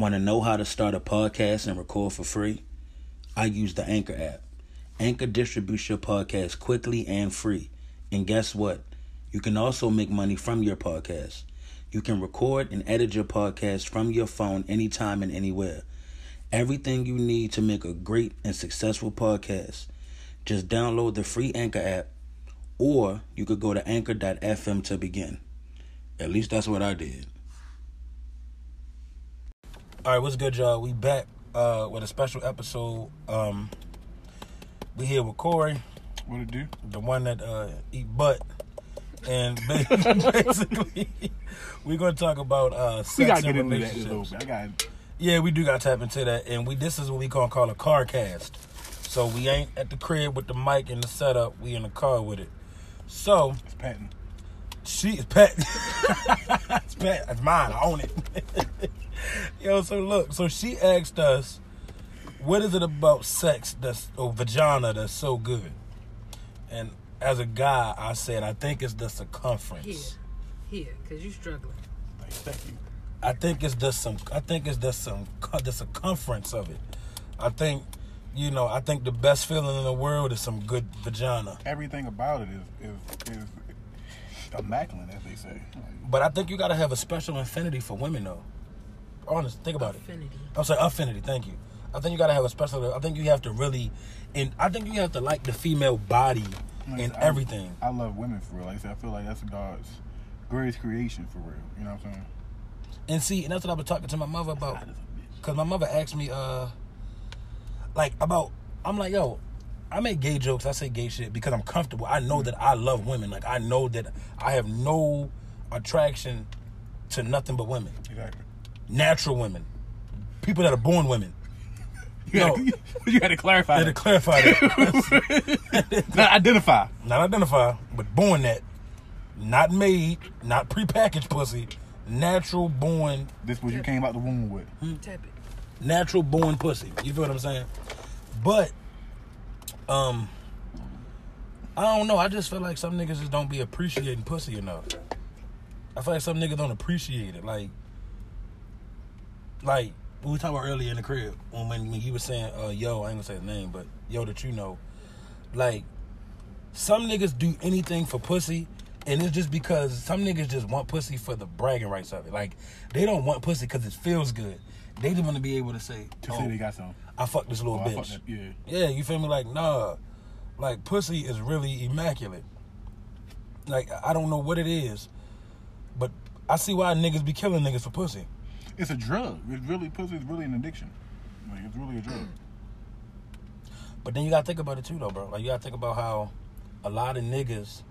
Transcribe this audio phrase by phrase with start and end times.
[0.00, 2.62] Want to know how to start a podcast and record for free?
[3.36, 4.40] I use the Anchor app.
[4.98, 7.68] Anchor distributes your podcast quickly and free.
[8.10, 8.80] And guess what?
[9.30, 11.42] You can also make money from your podcast.
[11.92, 15.82] You can record and edit your podcast from your phone anytime and anywhere.
[16.50, 19.84] Everything you need to make a great and successful podcast.
[20.46, 22.06] Just download the free Anchor app,
[22.78, 25.40] or you could go to anchor.fm to begin.
[26.18, 27.26] At least that's what I did.
[30.02, 30.80] All right, what's good, y'all?
[30.80, 33.10] We back uh, with a special episode.
[33.28, 33.68] Um,
[34.96, 35.82] we here with Corey,
[36.26, 36.66] What it do?
[36.90, 38.40] the one that uh, eat butt,
[39.28, 41.10] and basically,
[41.84, 44.42] we're gonna talk about uh, sex We gotta and get into that a little bit.
[44.42, 47.20] I got Yeah, we do got to tap into that, and we this is what
[47.20, 48.56] we gonna call a car cast.
[49.10, 51.60] So we ain't at the crib with the mic and the setup.
[51.60, 52.48] We in the car with it.
[53.06, 54.12] So it's patent.
[54.84, 55.52] she is pet.
[55.58, 57.26] it's pet.
[57.28, 57.72] It's mine.
[57.72, 58.10] I own it.
[59.60, 60.32] Yo, so look.
[60.32, 61.60] So she asked us,
[62.42, 65.72] "What is it about sex that's or vagina that's so good?"
[66.70, 66.90] And
[67.20, 70.16] as a guy, I said, "I think it's the circumference.
[70.68, 71.74] Here, here, cause you struggling.
[72.28, 72.78] Thank you.
[73.22, 74.16] I think it's just some.
[74.32, 75.26] I think it's just some.
[75.62, 76.78] The circumference of it.
[77.38, 77.82] I think,
[78.34, 81.58] you know, I think the best feeling in the world is some good vagina.
[81.66, 83.44] Everything about it is is is
[84.58, 85.60] immaculate, as they say.
[86.08, 88.42] But I think you gotta have a special affinity for women, though.
[89.30, 90.02] Honest, think about it.
[90.56, 91.20] I'm sorry, affinity.
[91.20, 91.52] Thank you.
[91.94, 92.92] I think you gotta have a special.
[92.92, 93.90] I think you have to really,
[94.34, 96.44] and I think you have to like the female body
[96.88, 97.76] like, and I- everything.
[97.80, 98.66] I love women for real.
[98.66, 99.88] Like I said, I feel like that's God's
[100.48, 101.56] greatest creation for real.
[101.78, 102.26] You know what I'm saying?
[103.08, 104.74] And see, and that's what I was talking to my mother about.
[104.74, 105.00] God is a
[105.38, 105.42] bitch.
[105.42, 106.66] Cause my mother asked me, uh,
[107.94, 108.50] like about.
[108.84, 109.38] I'm like, yo,
[109.92, 110.64] I make gay jokes.
[110.66, 112.06] I say gay shit because I'm comfortable.
[112.06, 113.30] I know that I love women.
[113.30, 114.06] Like I know that
[114.38, 115.30] I have no
[115.72, 116.46] attraction
[117.10, 118.40] to nothing but women, Exactly.
[118.90, 119.64] Natural women,
[120.42, 121.32] people that are born women.
[122.32, 122.54] You, No.
[122.56, 122.66] had,
[123.04, 123.74] to, you had to clarify.
[123.74, 126.04] I had to clarify that.
[126.14, 126.86] Not identify.
[127.04, 128.62] not identify, but born that.
[129.38, 131.66] Not made, not prepackaged pussy.
[132.06, 134.66] Natural born, This was you came out the womb with.
[135.00, 135.84] Tap it.
[135.84, 136.92] natural born pussy.
[137.04, 137.64] You feel what I'm saying?
[138.44, 138.70] But,
[139.88, 140.28] um,
[141.76, 142.18] I don't know.
[142.18, 144.84] I just feel like some niggas just don't be appreciating pussy enough.
[145.96, 147.44] I feel like some niggas don't appreciate it.
[147.44, 147.70] Like,
[149.62, 152.52] like we were talking about earlier in the crib when when, when he was saying,
[152.62, 154.78] uh, "Yo," I ain't gonna say his name, but yo that you know,
[155.54, 155.84] like
[156.72, 158.66] some niggas do anything for pussy,
[159.06, 162.32] and it's just because some niggas just want pussy for the bragging rights of it.
[162.32, 162.52] Like
[162.92, 164.58] they don't want pussy because it feels good.
[165.00, 166.94] They just want to be able to say, To oh, say they got some.
[167.16, 168.50] I fucked this little Oh, bitch." yeah.
[168.66, 169.28] Yeah, you feel me?
[169.28, 169.96] Like, nah.
[170.58, 172.44] Like, pussy is really immaculate.
[173.66, 175.08] Like, I don't know what it is,
[175.98, 176.10] but
[176.50, 178.26] I see why niggas be killing niggas for pussy.
[178.80, 179.38] It's a drug.
[179.50, 180.16] It really pussy.
[180.16, 180.90] is really an addiction.
[181.50, 182.26] Like it's really a drug.
[184.02, 185.28] But then you gotta think about it too, though, bro.
[185.28, 186.30] Like, you gotta think about how
[186.84, 187.82] a lot of niggas,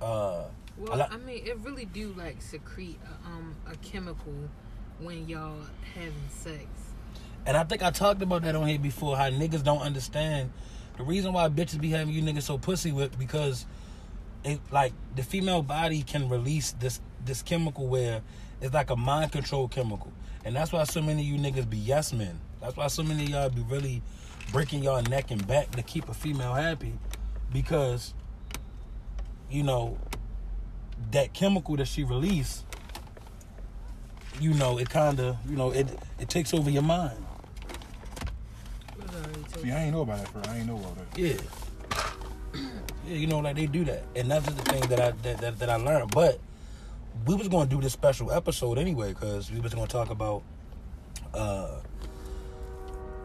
[0.00, 0.44] uh,
[0.78, 4.32] Well, lot, I mean, it really do like secrete a, um a chemical
[5.00, 5.60] when y'all
[5.94, 6.64] having sex.
[7.46, 9.16] and I think I talked about that on here before.
[9.16, 10.50] How niggas don't understand
[10.96, 13.66] the reason why bitches be having you niggas so pussy with because
[14.44, 18.22] it like the female body can release this this chemical where
[18.60, 20.12] it's like a mind control chemical,
[20.44, 22.40] and that's why so many of you niggas be yes men.
[22.60, 24.02] That's why so many of y'all be really
[24.52, 26.94] breaking y'all neck and back to keep a female happy
[27.52, 28.14] because
[29.50, 29.98] you know
[31.10, 32.64] that chemical that she release
[34.40, 35.86] you know it kind of you know it
[36.18, 37.18] it takes over your mind
[38.96, 40.28] What already told See, I ain't know about that.
[40.28, 41.18] For I ain't know about that.
[41.18, 41.36] Yeah.
[43.06, 45.38] Yeah, you know, like they do that, and that's just the thing that I that,
[45.38, 46.10] that, that I learned.
[46.10, 46.38] But
[47.26, 50.42] we was to do this special episode anyway because we was to talk about
[51.34, 51.80] uh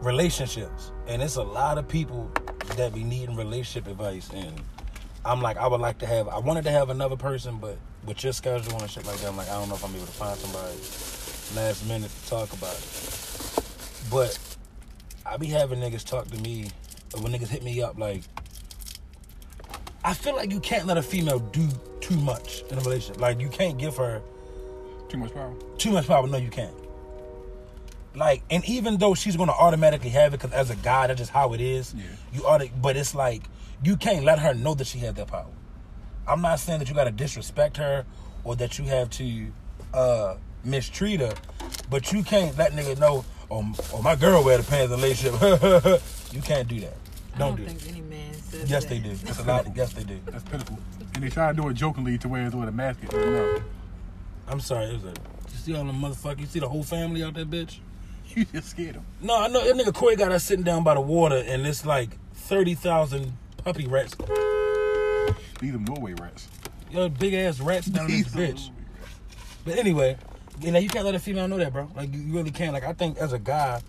[0.02, 2.30] relationships, and it's a lot of people
[2.76, 4.60] that be needing relationship advice, and
[5.24, 8.22] I'm like, I would like to have, I wanted to have another person, but with
[8.22, 10.12] your schedule and shit like that, I'm like, I don't know if I'm able to
[10.12, 10.76] find somebody
[11.56, 13.60] last minute to talk about it.
[14.10, 14.38] But
[15.24, 16.70] I be having niggas talk to me,
[17.18, 18.22] when niggas hit me up, like,
[20.04, 21.66] I feel like you can't let a female do
[22.00, 23.20] too much in a relationship.
[23.20, 24.20] Like, you can't give her
[25.08, 25.54] Too much power.
[25.78, 26.26] too much power.
[26.26, 26.74] No, you can't.
[28.14, 31.30] Like, and even though she's gonna automatically have it, because as a guy, that's just
[31.32, 31.94] how it is.
[31.94, 32.04] Yeah.
[32.32, 33.42] You ought to, but it's like
[33.82, 35.50] you can't let her know that she has that power.
[36.28, 38.04] I'm not saying that you gotta disrespect her
[38.44, 39.46] or that you have to
[39.92, 41.34] uh mistreat her,
[41.90, 43.24] but you can't let nigga know.
[43.50, 46.02] Oh, oh my girl wear the pants in a relationship.
[46.32, 46.94] you can't do that.
[47.34, 47.70] I Don't don't do it.
[47.80, 48.90] think any man says Yes, that.
[48.90, 49.10] they do.
[49.10, 49.66] It's a lot.
[49.74, 50.20] Yes, they do.
[50.26, 50.78] That's pitiful.
[51.14, 53.00] And they try to do it jokingly to where it's with a mask.
[53.02, 53.62] You know.
[54.48, 54.86] I'm sorry.
[54.86, 55.08] It was a.
[55.08, 56.40] You see all the motherfucker.
[56.40, 57.78] You see the whole family out there, bitch.
[58.34, 59.04] You just scared them.
[59.20, 61.86] No, I know that nigga Corey got us sitting down by the water, and it's
[61.86, 64.16] like thirty thousand puppy rats.
[65.60, 66.48] These are Norway rats.
[66.90, 68.70] Yo, big ass rats down this These are bitch.
[69.64, 70.16] But anyway,
[70.60, 71.88] you know, you can't let a female know that, bro.
[71.94, 72.72] Like you, you really can't.
[72.72, 73.82] Like I think as a guy, you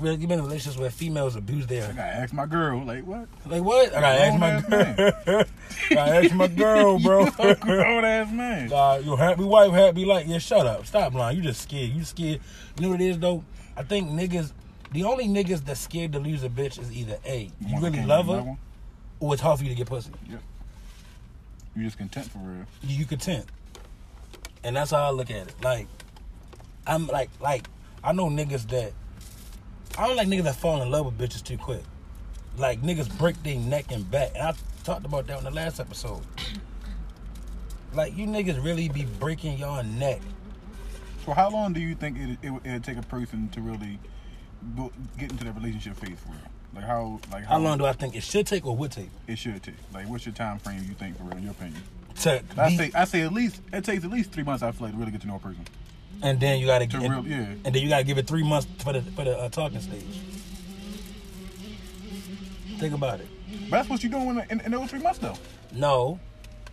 [0.00, 3.04] really you've been in relationships where females abuse I their gotta ask my girl, like,
[3.06, 3.28] what?
[3.46, 3.94] like what?
[3.94, 5.14] I gotta ask my girl.
[5.90, 7.24] I gotta ask my girl, bro.
[7.26, 8.72] You grown ass man.
[8.72, 10.86] Uh, your happy wife, happy like, yeah, shut up.
[10.86, 11.36] Stop lying.
[11.36, 11.90] You just scared.
[11.90, 12.40] You scared.
[12.76, 13.44] You know what it is, though?
[13.76, 14.52] I think niggas,
[14.92, 18.26] the only niggas that's scared to lose a bitch is either A, you really love
[18.26, 18.56] her,
[19.20, 20.10] or it's hard for you to get pussy.
[20.28, 20.40] Yep.
[21.76, 22.66] You just content for real.
[22.82, 23.46] You, you content.
[24.64, 25.54] And that's how I look at it.
[25.62, 25.86] Like,
[26.86, 27.68] I'm like, like,
[28.02, 28.92] I know niggas that,
[29.98, 31.82] I don't like niggas that fall in love with bitches too quick.
[32.56, 34.30] Like, niggas break their neck and back.
[34.34, 34.54] And I
[34.84, 36.22] talked about that in the last episode.
[37.94, 40.20] Like, you niggas really be breaking your neck
[41.24, 43.98] So how long do you think it it it'd take a person to really
[44.62, 46.40] bu- get into that relationship phase for real?
[46.74, 49.38] Like how like How long do I think it should take or would take it
[49.38, 49.74] should take?
[49.92, 51.82] Like what's your time frame you think for real in your opinion?
[52.20, 54.62] to I be- say I say at least it takes at least three months.
[54.62, 55.64] I feel like to really get to know a person.
[56.22, 57.36] And then you gotta To get real, yeah.
[57.64, 60.20] and then you gotta give it three months for the for the uh, talking stage.
[62.78, 63.28] Think about it.
[63.70, 65.34] But that's what you're doing in, in those three months though.
[65.72, 66.18] No,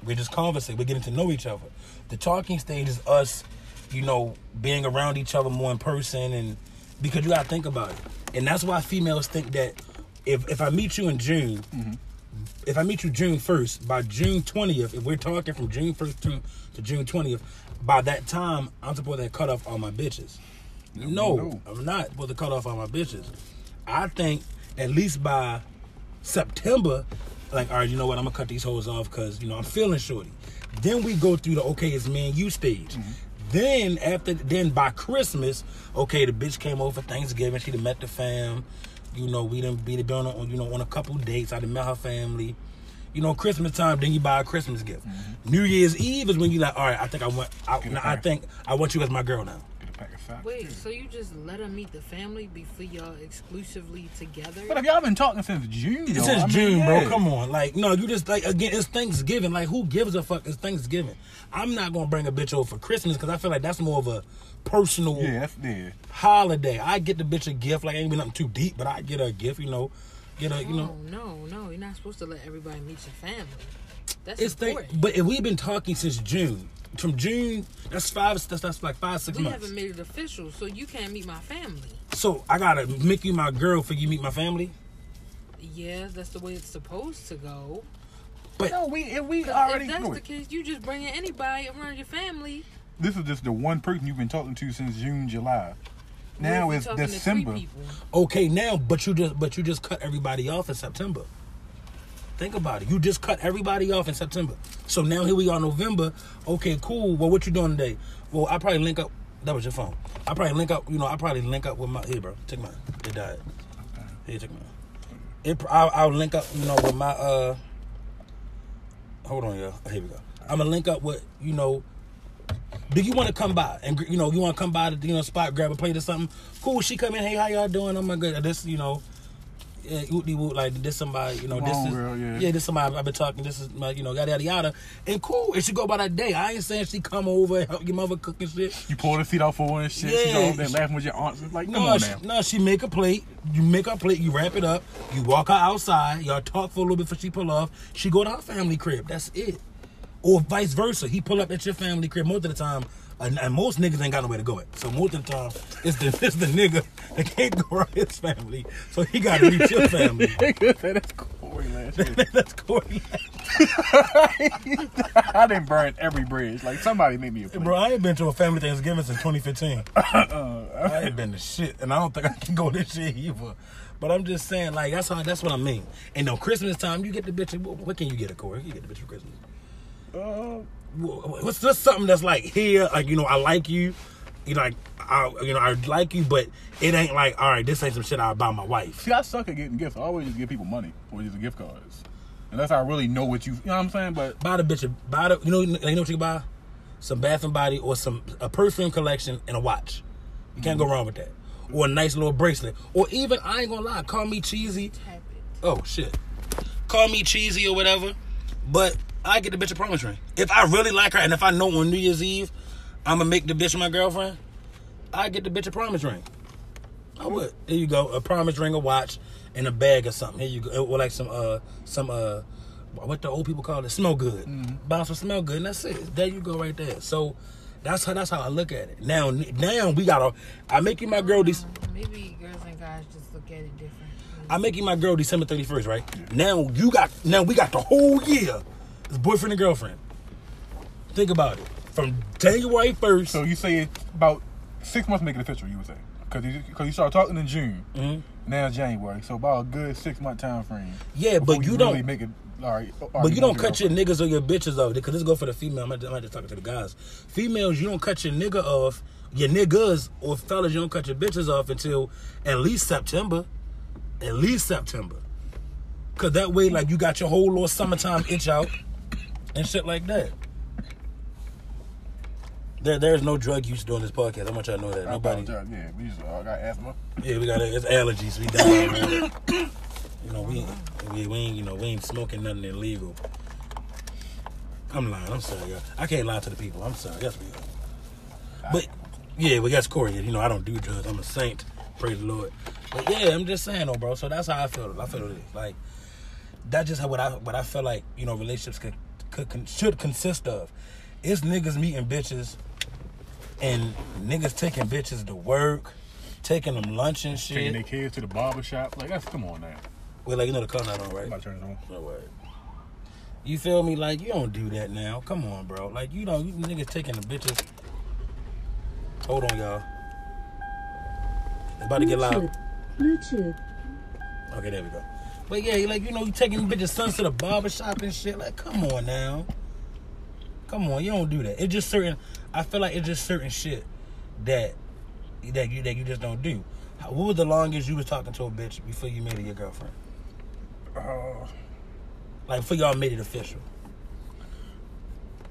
[0.04, 0.78] we're just conversing.
[0.78, 1.64] We're getting to know each other.
[2.10, 3.44] The talking stage is us,
[3.92, 6.58] you know, being around each other more in person, and
[7.02, 7.98] because you gotta think about it,
[8.34, 9.74] and that's why females think that
[10.26, 11.64] if if I meet you in June,
[12.68, 16.22] if I meet you June first, by June twentieth, if we're talking from June first
[16.24, 16.40] to
[16.76, 17.42] to June twentieth,
[17.86, 20.38] by that time I'm supposed to cut off all my bitches.
[20.96, 21.62] No.
[21.66, 23.26] I'm not supposed to cut off all my bitches.
[23.88, 24.42] I think
[24.78, 25.62] at least by
[26.22, 27.06] September,
[27.52, 28.18] like, all right, you know what?
[28.18, 30.32] I'm gonna cut these hoes off because you know I'm feeling shorty.
[30.82, 32.98] Then we go through the okay, it's me and you stage.
[33.52, 35.64] Then after, then by Christmas,
[35.96, 37.60] okay, the bitch came over for Thanksgiving.
[37.60, 38.66] She done met the fam.
[39.16, 41.54] You know, we done be been on, you know, on a couple dates.
[41.54, 42.56] I done met her family.
[43.16, 45.08] You know, Christmas time, then you buy a Christmas gift.
[45.08, 45.52] Mm-hmm.
[45.52, 48.02] New Year's Eve is when you like, all right, I think I want, I, now
[48.04, 49.62] I think I want you as my girl now.
[49.80, 50.44] Get a pack of socks.
[50.44, 54.64] Wait, so you just let her meet the family before y'all exclusively together?
[54.68, 57.00] But if y'all been talking since June, It's though, since I mean, June, yeah.
[57.00, 57.10] bro.
[57.10, 58.72] Come on, like no, you just like again.
[58.74, 59.54] It's Thanksgiving.
[59.54, 60.46] Like who gives a fuck?
[60.46, 61.16] It's Thanksgiving.
[61.54, 64.00] I'm not gonna bring a bitch over for Christmas because I feel like that's more
[64.00, 64.24] of a
[64.66, 65.92] personal Yeah, yeah.
[66.12, 66.80] holiday.
[66.80, 67.86] I get the bitch a gift.
[67.86, 69.60] Like ain't been nothing too deep, but I get her a gift.
[69.62, 69.92] You know,
[70.40, 70.62] get her.
[70.62, 71.70] You know, no, no, no.
[71.70, 73.48] You're not supposed to let everybody meet your family.
[74.24, 74.70] That's it's thing.
[74.70, 75.02] important.
[75.02, 78.46] But if we've been talking since June, from June, that's five.
[78.48, 79.60] That's, that's like five six we months.
[79.62, 81.90] haven't made it official, so you can't meet my family.
[82.14, 84.72] So I gotta make you my girl for you meet my family.
[85.60, 87.84] Yeah, that's the way it's supposed to go.
[88.58, 90.24] But No, we if we 'Cause already if that's know the it.
[90.24, 92.64] case, you just bringing anybody around your family.
[93.00, 95.74] This is just the one person you've been talking to since June, July.
[96.38, 97.52] What Now if you it's talking to three December.
[98.14, 101.22] Okay, now, but you just but you just cut everybody off in September.
[102.38, 102.90] Think about it.
[102.90, 104.56] You just cut everybody off in September.
[104.88, 106.12] So now here we are, November.
[106.48, 107.16] Okay, cool.
[107.16, 107.98] Well, what you doing today?
[108.32, 109.12] Well, I probably link up.
[109.46, 109.96] That was your phone.
[110.28, 110.90] I probably link up.
[110.90, 112.04] You know, I probably link up with my.
[112.06, 112.36] Here, bro.
[112.48, 112.76] Take mine.
[113.06, 113.40] It died.
[114.28, 114.62] Here, take mine.
[115.46, 115.64] It.
[115.70, 116.46] I'll, I'll link up.
[116.56, 117.12] You know, with my.
[117.12, 117.56] uh
[119.26, 119.74] Hold on, y'all.
[119.90, 120.20] Here we go.
[120.50, 121.84] I'm gonna link up with you know
[122.94, 125.08] do you want to come by and you know you want to come by the
[125.08, 126.30] you know spot grab a plate or something?
[126.62, 126.82] Cool.
[126.82, 127.24] She come in.
[127.24, 127.98] Hey, how y'all doing?
[127.98, 129.02] Oh my god, this you know,
[129.84, 130.02] yeah,
[130.54, 132.52] like this somebody you know this Wrong is girl, yeah.
[132.52, 133.44] this somebody I've been talking.
[133.44, 134.74] This is my you know yada yada yada.
[135.06, 135.54] And cool.
[135.54, 136.34] And she go by that day.
[136.34, 138.90] I ain't saying she come over and help your mother cook and shit.
[138.90, 140.12] You pull the seat off for her and shit.
[140.12, 140.40] She's Yeah.
[140.40, 141.42] all there laughing with your aunts.
[141.42, 143.24] It's like, No, she, no, she make a plate.
[143.54, 144.20] You make her plate.
[144.20, 144.84] You wrap it up.
[145.14, 146.24] You walk her outside.
[146.24, 147.70] Y'all talk for a little bit before she pull off.
[147.94, 149.08] She go to her family crib.
[149.08, 149.60] That's it.
[150.26, 151.08] Or vice versa.
[151.08, 152.84] He pull up at your family crib most of the time.
[153.20, 154.76] And, and most niggas ain't got nowhere to go at.
[154.78, 155.52] So most of the time,
[155.84, 156.84] it's the it's the nigga
[157.16, 158.66] that can't go around his family.
[158.92, 160.26] So he got to reach your family.
[160.26, 162.26] That's Corey last year.
[162.34, 163.02] That's Corey.
[165.16, 166.64] I didn't burn every bridge.
[166.64, 167.64] Like somebody made me a plate.
[167.64, 169.84] Bro, I ain't been to a family Thanksgiving since 2015.
[169.96, 173.14] Uh, I ain't been to shit, and I don't think I can go this year
[173.16, 173.54] either.
[174.02, 175.86] But I'm just saying, like that's how that's what I mean.
[176.16, 177.58] And no Christmas time, you get the bitch.
[177.60, 178.62] What, what can you get a Corey?
[178.64, 179.36] You get the bitch for Christmas.
[180.16, 180.62] Uh,
[180.98, 183.94] What's just something that's like here, like you know, I like you.
[184.46, 186.48] You like, I you know, I like you, but
[186.80, 189.02] it ain't like, all right, this ain't some shit I buy my wife.
[189.02, 189.98] see, I suck at getting gifts.
[189.98, 192.04] I always just give people money or just gift cards.
[192.52, 194.14] Unless I really know what you, you know what I'm saying?
[194.14, 196.42] But Buy the bitch, a, buy the, you know, you know what you can buy?
[197.02, 200.04] Some Bath and Body or some a perfume collection and a watch.
[200.56, 201.32] You can't go wrong with that.
[201.74, 202.76] Or a nice little bracelet.
[202.94, 204.92] Or even, I ain't gonna lie, call me cheesy.
[205.62, 206.18] Oh shit.
[206.88, 208.14] Call me cheesy or whatever,
[208.72, 208.96] but
[209.26, 210.18] I get the bitch a promise ring.
[210.38, 212.52] If I really like her and if I know on New Year's Eve
[213.06, 214.38] I'm gonna make the bitch my girlfriend,
[215.14, 216.24] I get the bitch a promise ring.
[217.20, 217.54] I would.
[217.68, 218.10] There you go.
[218.10, 219.20] A promise ring, a watch,
[219.54, 220.40] and a bag or something.
[220.40, 220.86] Here you go.
[220.86, 222.42] Or like some uh some uh
[222.94, 224.48] what the old people call it, smell good.
[224.88, 226.16] Bounce will smell good, and that's it.
[226.16, 227.02] There you go, right there.
[227.02, 227.36] So
[227.84, 229.02] that's how that's how I look at it.
[229.02, 230.34] Now now we gotta.
[230.70, 231.44] I make you my girl.
[231.44, 234.12] This Maybe girls and guys just look at it different.
[234.50, 236.04] I make you my girl December thirty first, right?
[236.34, 238.62] Now you got now we got the whole year.
[239.06, 239.98] It's boyfriend and girlfriend.
[241.14, 241.68] Think about it.
[241.92, 243.32] From January first.
[243.32, 244.42] So you say it's about
[244.84, 245.96] six months making official, you would say,
[246.26, 247.86] because you, cause you started talking in June.
[247.96, 248.22] Mhm.
[248.48, 250.94] Now it's January, so about a good six month time frame.
[251.16, 252.30] Yeah, but you really don't- make it.
[252.64, 255.36] All right, But you don't cut your niggas or your bitches off because this go
[255.36, 255.84] for the female.
[255.84, 256.96] I'm not, I'm not just talking to the guys.
[257.28, 261.18] Females, you don't cut your nigga off, your niggas or fellas, you don't cut your
[261.18, 262.10] bitches off until
[262.46, 263.44] at least September.
[264.22, 265.18] At least September.
[266.18, 268.70] Cause that way, like you got your whole little summertime itch out
[269.56, 270.32] and shit like that.
[272.82, 274.48] There, there's no drug use during this podcast.
[274.48, 275.08] I want y'all to know that.
[275.08, 275.42] I Nobody.
[275.42, 275.68] apologize.
[275.72, 276.94] Yeah, we just uh, got asthma.
[277.24, 277.74] Yeah, we got it.
[277.74, 278.40] It's allergies.
[278.40, 279.68] We die.
[280.26, 280.64] you know, we,
[281.12, 283.16] we we ain't you know we ain't smoking nothing illegal.
[284.94, 285.32] I'm lying.
[285.32, 285.82] I'm sorry, y'all.
[285.98, 286.84] I can't lie to the people.
[286.84, 287.16] I'm sorry.
[287.22, 287.46] Yes, we.
[288.72, 288.88] But
[289.38, 290.14] yeah, but yes, Corey.
[290.14, 291.08] You know, I don't do drugs.
[291.08, 291.66] I'm a saint.
[291.98, 292.52] Praise the Lord.
[292.92, 294.16] But yeah, I'm just saying, though, bro.
[294.16, 294.96] So that's how I feel.
[295.02, 295.76] I feel it like
[296.70, 298.94] that's just how what I what I feel like you know relationships could,
[299.36, 300.72] could should consist of.
[301.22, 302.56] It's niggas meeting bitches
[303.62, 305.92] and niggas taking bitches to work,
[306.44, 307.58] taking them lunch and shit.
[307.58, 308.98] Taking their kids to the barber shop.
[308.98, 309.76] Like that's come on now.
[310.24, 311.28] Well, like you know the car not on, I'm right?
[311.28, 311.78] about to turn it on.
[311.90, 312.16] No way.
[313.44, 313.96] You feel me?
[313.96, 315.22] Like you don't do that now.
[315.26, 315.88] Come on, bro.
[315.88, 316.48] Like you don't.
[316.48, 317.60] You niggas taking the bitches.
[319.28, 319.84] Hold on, y'all.
[321.78, 322.34] It's about to get loud.
[322.34, 322.56] Bluetooth.
[322.98, 323.60] Bluetooth.
[324.56, 325.04] Okay, there we go.
[325.48, 328.38] But yeah, like you know, you taking bitches sons to the barber shop and shit.
[328.38, 329.46] Like, come on now.
[330.68, 331.62] Come on, you don't do that.
[331.64, 332.18] It's just certain.
[332.54, 333.86] I feel like it's just certain shit
[334.44, 334.74] that
[335.44, 336.64] that you that you just don't do.
[337.00, 339.46] How- What was the longest you was talking to a bitch before you made it
[339.46, 339.94] your girlfriend?
[340.96, 341.46] Uh,
[342.48, 343.60] Like before y'all made it official.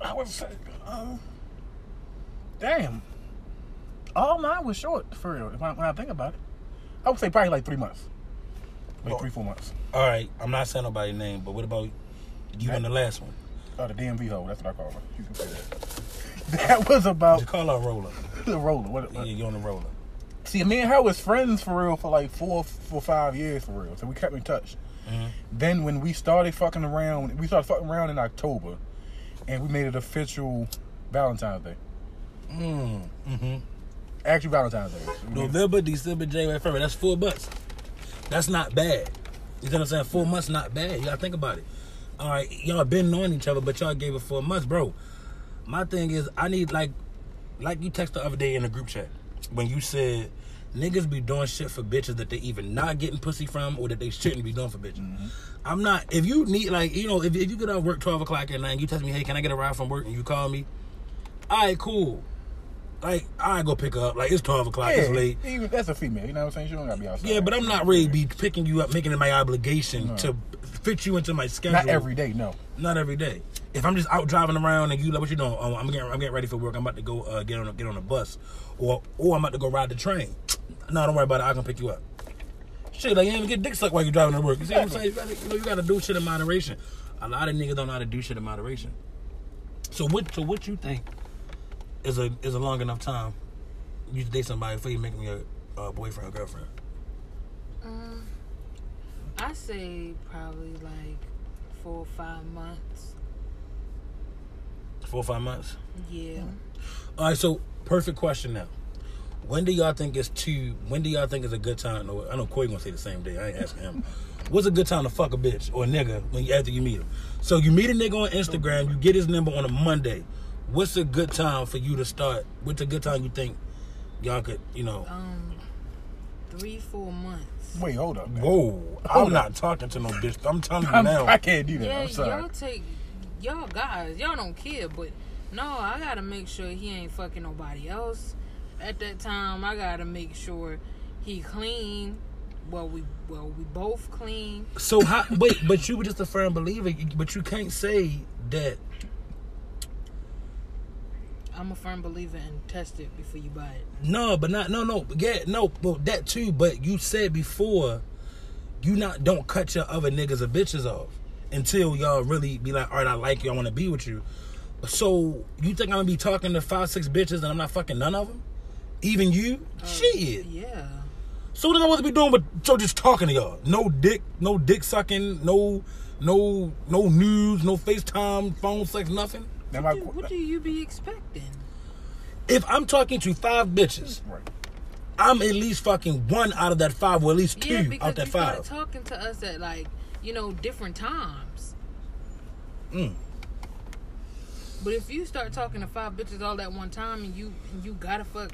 [0.01, 0.49] I would say,
[0.87, 1.17] uh,
[2.59, 3.01] damn.
[4.17, 5.49] All mine was short for real.
[5.55, 6.41] If I, when I think about it,
[7.07, 8.09] I would say probably like three months,
[9.05, 9.19] like Oh.
[9.19, 9.73] three four months.
[9.93, 11.89] All right, I'm not saying nobody's name, but what about
[12.59, 13.33] you and the last one?
[13.79, 14.47] Oh, the DMV hole.
[14.47, 15.01] That's what I call her.
[15.19, 16.01] You can say that.
[16.69, 18.11] That was about Just call her a roller.
[18.45, 18.89] the roller.
[18.89, 19.83] What, Yeah, you on the roller.
[20.45, 23.73] See, me and her was friends for real for like four, four, five years for
[23.73, 23.97] real.
[23.97, 24.77] So we kept in touch.
[25.11, 25.29] Mhm.
[25.51, 28.77] Then when we started fucking around, we started fucking around in October,
[29.49, 30.69] and we made it official
[31.11, 31.75] Valentine's Day.
[32.53, 33.57] Mm, mm-hmm.
[34.25, 34.99] Actually, Valentine's Day.
[35.05, 36.81] So we made it- November, December, January, February.
[36.81, 37.49] That's four months.
[38.35, 39.11] That's not bad.
[39.63, 40.05] You know what I'm saying?
[40.07, 40.99] Four months not bad.
[40.99, 41.65] You gotta think about it.
[42.19, 44.93] All right, y'all been knowing each other, but y'all gave it four months, bro.
[45.67, 46.91] My thing is, I need like,
[47.61, 49.07] like you text the other day in the group chat
[49.53, 50.33] when you said
[50.77, 54.01] niggas be doing shit for bitches that they even not getting pussy from or that
[54.01, 54.99] they shouldn't be doing for bitches.
[54.99, 55.27] Mm-hmm.
[55.65, 56.13] I'm not.
[56.13, 58.51] If you need like, you know, if, if you get out of work twelve o'clock
[58.51, 60.07] at night, and you text me, hey, can I get a ride from work?
[60.07, 60.67] And you call me,
[61.49, 62.21] all right, cool.
[63.05, 64.17] Like I go pick her up.
[64.17, 64.91] Like it's twelve o'clock.
[64.91, 65.37] yeah, It's late.
[65.45, 66.25] Even that's a female.
[66.27, 66.69] You know what I'm saying?
[66.69, 67.29] She don't gotta be outside.
[67.29, 70.17] Yeah, but I'm not ready to be picking you up, making it my obligation No.
[70.17, 71.79] to fit you into my schedule.
[71.79, 72.33] Not every day.
[72.33, 72.55] No.
[72.79, 73.43] Not every day.
[73.75, 75.55] If I'm just out driving around and you like, what you doing?
[75.61, 76.75] Oh, I'm getting, I'm getting ready for work.
[76.77, 78.39] I'm about to go uh, get on, a, get on a bus,
[78.79, 80.35] or, or I'm about to go ride the train.
[80.91, 81.45] No, don't worry about it.
[81.45, 82.01] I can pick you up.
[82.93, 84.61] Shit, like you ain't even get dick sucked while you're driving to work.
[84.61, 85.05] You see what I'm saying?
[85.07, 86.79] You gotta, you know, you gotta do shit in moderation.
[87.21, 88.93] A lot of niggas don't know how to do shit in moderation.
[89.91, 90.35] So what?
[90.35, 91.03] So what you think
[92.05, 93.35] is a is a long enough time
[94.13, 95.41] you to date somebody before you make me a
[95.81, 96.67] uh, boyfriend or girlfriend?
[97.85, 98.27] Um,
[99.39, 101.19] I say probably like
[101.83, 103.15] four or five months.
[105.07, 105.77] Four or five months.
[106.11, 106.43] Yeah.
[107.19, 108.67] All right, so perfect question now.
[109.47, 110.75] When do y'all think is too?
[110.89, 112.07] When do y'all think is a good time?
[112.07, 113.39] No, I know Corey gonna say the same day.
[113.39, 114.05] I ain't asking him.
[114.51, 116.83] What's a good time to fuck a bitch or a nigga when you after you
[116.83, 117.07] meet him?
[117.41, 120.23] So you meet a nigga on Instagram, you get his number on a Monday.
[120.75, 122.47] What's a good time for you to start?
[122.65, 123.57] What's a good time you think
[124.21, 125.07] y'all could, you know?
[125.09, 125.53] Um,
[126.51, 127.79] three four months.
[127.81, 128.29] Wait, hold up.
[128.29, 128.43] man.
[128.43, 130.37] Whoa, I'm Hold not talking to no bitch.
[130.45, 131.27] I'm telling you I'm, now.
[131.27, 131.87] I can't do that.
[131.87, 132.29] Yeah, I'm sorry.
[132.29, 132.83] y'all take
[133.41, 134.19] y'all guys.
[134.19, 135.11] Y'all don't care, but
[135.53, 138.35] no, I gotta make sure he ain't fucking nobody else.
[138.81, 140.81] At that time, I gotta make sure
[141.25, 142.19] he clean.
[142.69, 144.67] Well, we well we both clean.
[144.77, 145.25] So how?
[145.39, 146.91] Wait, but you were just a firm believer.
[147.15, 148.77] But you can't say that.
[151.57, 153.87] I'm a firm believer in test it before you buy it.
[154.03, 156.53] No, but not no no yeah no well that too.
[156.53, 158.03] But you said before,
[158.83, 161.09] you not don't cut your other niggas or bitches off
[161.53, 164.07] until y'all really be like, all right, I like you, I want to be with
[164.07, 164.23] you.
[164.87, 167.99] So you think I'm gonna be talking to five six bitches and I'm not fucking
[167.99, 168.43] none of them,
[169.03, 169.65] even you?
[169.83, 170.47] Uh, Shit.
[170.47, 170.89] Yeah.
[171.55, 173.61] So what am I supposed to be doing with so just talking to y'all?
[173.65, 175.85] No dick, no dick sucking, no
[176.21, 179.47] no no news, no FaceTime, phone sex, nothing.
[179.75, 181.51] Now my, What do you be expecting?
[182.47, 184.41] If I'm talking to five bitches, right.
[185.19, 188.15] I'm at least fucking one out of that five, or at least two because out
[188.15, 188.69] that you started five.
[188.69, 189.89] talking to us at like
[190.23, 191.75] you know different times.
[192.93, 193.15] Mm.
[194.85, 197.85] But if you start talking to five bitches all at one time and you and
[197.85, 198.53] you gotta fuck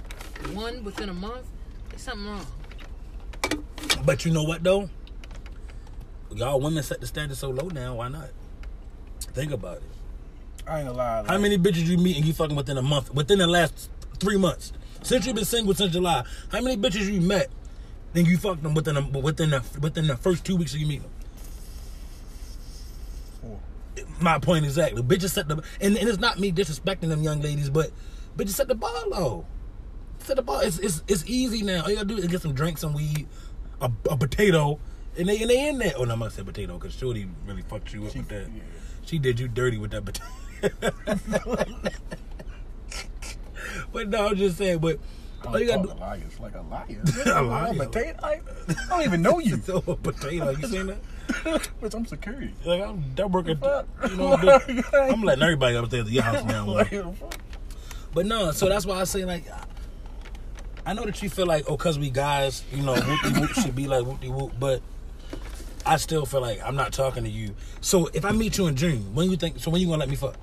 [0.55, 1.47] one within a month,
[1.91, 2.47] there's something wrong.
[4.07, 4.89] But you know what though?
[6.35, 7.97] Y'all women set the standard so low now.
[7.97, 8.31] Why not?
[9.21, 10.00] Think about it.
[10.71, 11.25] I ain't gonna lie.
[11.27, 13.13] How many bitches you meet and you fucking within a month?
[13.13, 14.73] Within the last three months,
[15.03, 17.51] since you've been single since July, how many bitches you met?
[18.13, 20.87] Then you fucked them within a, within the within the first two weeks of you
[20.87, 21.11] meeting them.
[23.41, 23.61] Four.
[24.21, 25.03] My point exactly.
[25.03, 27.91] Bitches set the and, and it's not me disrespecting them young ladies, but
[28.37, 29.47] bitches set the bar low.
[30.21, 30.65] Set the bar.
[30.65, 31.83] It's it's, it's easy now.
[31.83, 33.27] All you gotta do is get some drinks, some weed,
[33.81, 34.79] a, a potato,
[35.19, 35.95] and they and they in there.
[35.97, 38.47] Oh no, I'm gonna say potato because Shorty really fucked you up She- with that.
[38.55, 38.63] yeah.
[39.05, 40.29] She did you dirty with that potato.
[43.93, 44.79] but no, I'm just saying.
[44.79, 44.99] But
[45.47, 45.95] all you gotta do.
[45.95, 47.03] liars like a liar.
[47.35, 47.75] A liar.
[47.75, 49.57] Potato- I, I don't even know you.
[49.65, 50.51] So a potato.
[50.51, 50.99] You seen that?
[51.81, 52.55] Bitch, I'm security.
[52.65, 53.59] Like I'm that working.
[54.09, 54.35] You know,
[54.93, 56.67] I'm, letting everybody upstairs at your house now.
[56.67, 56.93] Like.
[58.13, 59.45] But no, so that's why I say like,
[60.85, 63.77] I know that you feel like, oh, cause we guys, you know, whoopty whoop should
[63.77, 64.83] be like whoopty whoop, but
[65.87, 67.55] I still feel like I'm not talking to you.
[67.81, 69.59] So if I meet you in June, when you think?
[69.61, 70.37] So when you gonna let me fuck?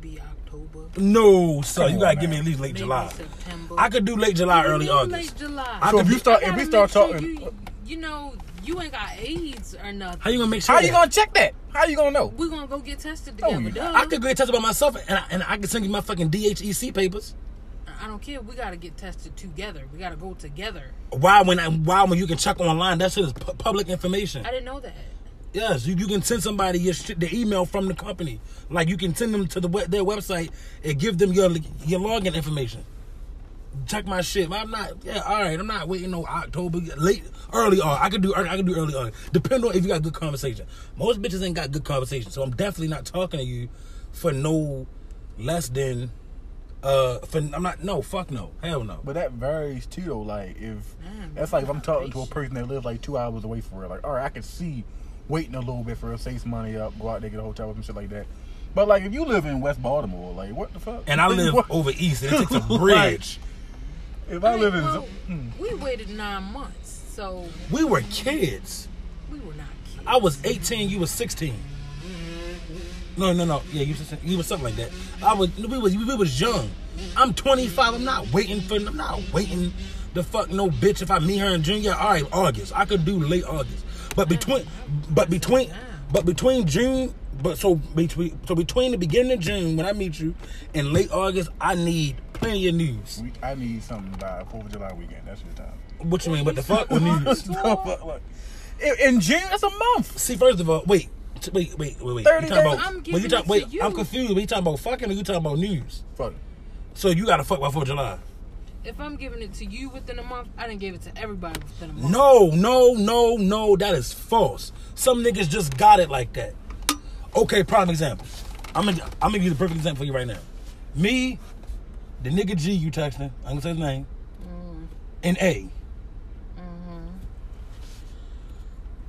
[0.00, 0.86] Maybe October.
[0.96, 3.08] No, so Come you gotta give me at least late maybe July.
[3.08, 3.74] September.
[3.78, 5.12] I could do late July, early know August.
[5.12, 5.78] Late July.
[5.80, 7.54] I So could if you start, if we start make sure talking, you,
[7.86, 10.20] you know, you ain't got AIDS or nothing.
[10.20, 10.74] How you gonna make sure?
[10.74, 11.54] how you gonna check that?
[11.72, 12.26] How you gonna know?
[12.26, 13.62] We're gonna go get tested oh, together.
[13.62, 13.92] you duh.
[13.94, 16.00] I could go get tested by myself, and I, and I can send you my
[16.00, 17.34] fucking DHEC papers.
[18.00, 18.40] I don't care.
[18.40, 19.82] We gotta get tested together.
[19.92, 20.92] We gotta go together.
[21.10, 22.98] Why when I, why when you can check online?
[22.98, 24.46] That shit is pu- public information.
[24.46, 24.94] I didn't know that.
[25.52, 28.40] Yes, you, you can send somebody your shit, the email from the company.
[28.70, 30.50] Like you can send them to the we- their website
[30.84, 31.50] and give them your
[31.86, 32.84] your login information.
[33.86, 34.50] Check my shit.
[34.52, 34.92] I'm not.
[35.04, 35.58] Yeah, all right.
[35.58, 37.80] I'm not waiting no October, late, early.
[37.80, 37.98] on.
[38.00, 38.34] I could do.
[38.34, 39.12] I could do early on.
[39.32, 40.66] Depend on if you got good conversation.
[40.96, 43.68] Most bitches ain't got good conversation, so I'm definitely not talking to you
[44.12, 44.86] for no
[45.38, 46.10] less than.
[46.82, 47.82] Uh, for I'm not.
[47.82, 49.00] No, fuck no, hell no.
[49.04, 50.20] But that varies too, though.
[50.20, 53.16] Like if Man, that's like if I'm talking to a person that lives like two
[53.16, 54.84] hours away from her, like all right, I can see
[55.28, 57.40] waiting a little bit for her, to save some money up, go out there get
[57.40, 58.26] a hotel with some shit like that.
[58.74, 61.02] But like if you live in West Baltimore, like what the fuck?
[61.06, 63.38] And I live What- over east, and it takes a bridge.
[64.30, 68.86] If I live in, well, mm, we waited nine months, so We were kids.
[69.32, 70.04] we were not kids.
[70.06, 71.54] I was 18, you were 16.
[73.16, 73.62] No, no, no.
[73.72, 74.90] Yeah, you was, you was something like that.
[75.22, 76.70] I was we was we was young.
[77.16, 77.94] I'm 25.
[77.94, 79.72] I'm not waiting for I'm not waiting
[80.14, 81.82] to fuck no bitch if I meet her in June.
[81.82, 82.72] Yeah, all right, August.
[82.76, 83.84] I could do late August.
[84.18, 84.66] But between
[85.10, 85.72] but between
[86.10, 90.18] but between June but so between so between the beginning of June when I meet
[90.18, 90.34] you
[90.74, 93.20] and late August, I need plenty of news.
[93.22, 95.22] we, I need something by Fourth of July weekend.
[95.24, 95.72] That's your time.
[95.98, 96.44] What you mean?
[96.44, 96.90] What the fuck?
[96.90, 97.48] What news?
[97.48, 98.22] No, fuck, like,
[99.00, 100.18] in, June, that's a month.
[100.18, 101.08] See, first of all, wait,
[101.52, 102.24] wait, wait, wait, wait.
[102.24, 102.74] 30 You talking days.
[102.74, 102.86] about?
[102.88, 103.82] I'm giving you talk, wait, you.
[103.82, 104.30] I'm confused.
[104.30, 106.02] When you talking about fucking or you talking about news?
[106.16, 106.34] Fuck.
[106.94, 108.18] So you got to fuck by Fourth of July?
[108.84, 111.58] If I'm giving it to you within a month, I didn't give it to everybody
[111.60, 112.10] within a month.
[112.10, 113.76] No, no, no, no.
[113.76, 114.72] That is false.
[114.94, 116.54] Some niggas just got it like that.
[117.36, 118.26] Okay, prime example.
[118.74, 120.38] I'm gonna I'm gonna give you the perfect example for you right now.
[120.94, 121.38] Me,
[122.22, 123.30] the nigga G you texting.
[123.44, 124.06] I'm gonna say his name.
[124.42, 124.84] Mm-hmm.
[125.24, 125.68] And A.
[126.56, 127.06] Mm-hmm.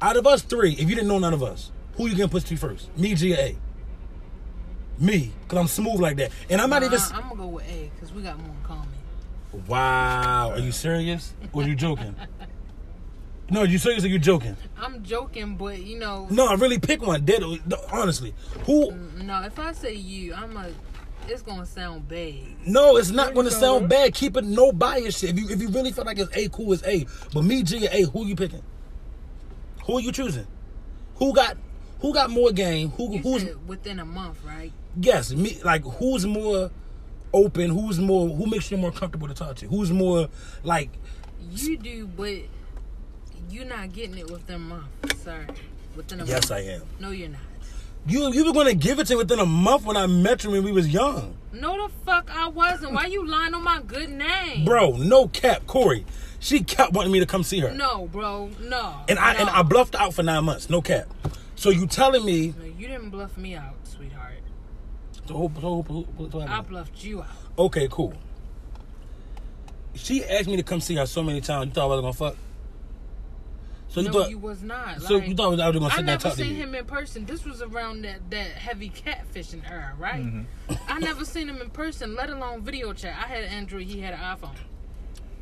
[0.01, 2.43] Out of us three, if you didn't know none of us, who you gonna push
[2.45, 2.95] to first?
[2.97, 3.57] Me, G, or A?
[4.97, 6.99] Me, cause I'm smooth like that, and I'm not even.
[7.13, 8.98] I'm gonna go with A because we got more in common.
[9.67, 11.33] Wow, are you serious?
[11.53, 12.15] Or are you joking?
[13.49, 14.55] No, are you serious or you joking?
[14.77, 17.25] I'm joking, but you know, No, I really pick one.
[17.25, 17.41] Dead,
[17.91, 18.33] honestly.
[18.65, 18.91] Who?
[18.91, 19.41] Mm, no.
[19.41, 20.67] If I say you, I'm a.
[21.27, 22.35] It's gonna sound bad.
[22.65, 24.13] No, it's not going to you sound bad.
[24.13, 25.31] Keep it no bias shit.
[25.31, 27.05] If you if you really feel like it's A, cool, it's A.
[27.33, 28.63] But me, G, A, who you picking?
[29.85, 30.47] Who are you choosing?
[31.15, 31.57] Who got
[31.99, 32.89] who got more game?
[32.91, 34.71] Who You who's within a month, right?
[34.99, 36.71] yes me like who's more
[37.33, 37.69] open?
[37.69, 39.67] Who's more who makes you more comfortable to talk to?
[39.67, 40.29] Who's more
[40.63, 40.89] like
[41.51, 42.35] You do, but
[43.49, 45.23] you're not getting it within a month.
[45.23, 45.45] Sorry,
[45.95, 46.65] within a yes month.
[46.65, 46.81] Yes, I am.
[46.99, 47.41] No, you're not.
[48.07, 50.43] You you were going to give it to me within a month when I met
[50.43, 51.35] you when we was young.
[51.51, 52.93] No, the fuck I wasn't.
[52.93, 54.65] Why you lying on my good name?
[54.65, 56.05] Bro, no cap, Corey.
[56.39, 57.71] She kept wanting me to come see her.
[57.71, 58.49] No, bro.
[58.61, 58.95] No.
[59.09, 59.39] And I no.
[59.39, 61.07] and I bluffed out for nine months, no cap.
[61.55, 64.18] So you telling me No, you didn't bluff me out, sweetheart.
[65.29, 67.27] So, so, so, so- so- I bluffed you out.
[67.57, 68.13] Okay, cool.
[69.95, 71.67] she asked me to come see her so many times.
[71.67, 72.37] You thought I wasn't gonna fuck?
[73.89, 75.01] So you no, thought you was not.
[75.01, 76.55] so like, you thought I was gonna I sit there and never talk to seen
[76.55, 76.63] you?
[76.63, 77.25] him in person.
[77.25, 80.23] This was around that, that heavy catfishing era, right?
[80.23, 80.73] Mm-hmm.
[80.87, 83.15] I never seen him in person, let alone video chat.
[83.17, 84.55] I had an Android, he had an iPhone.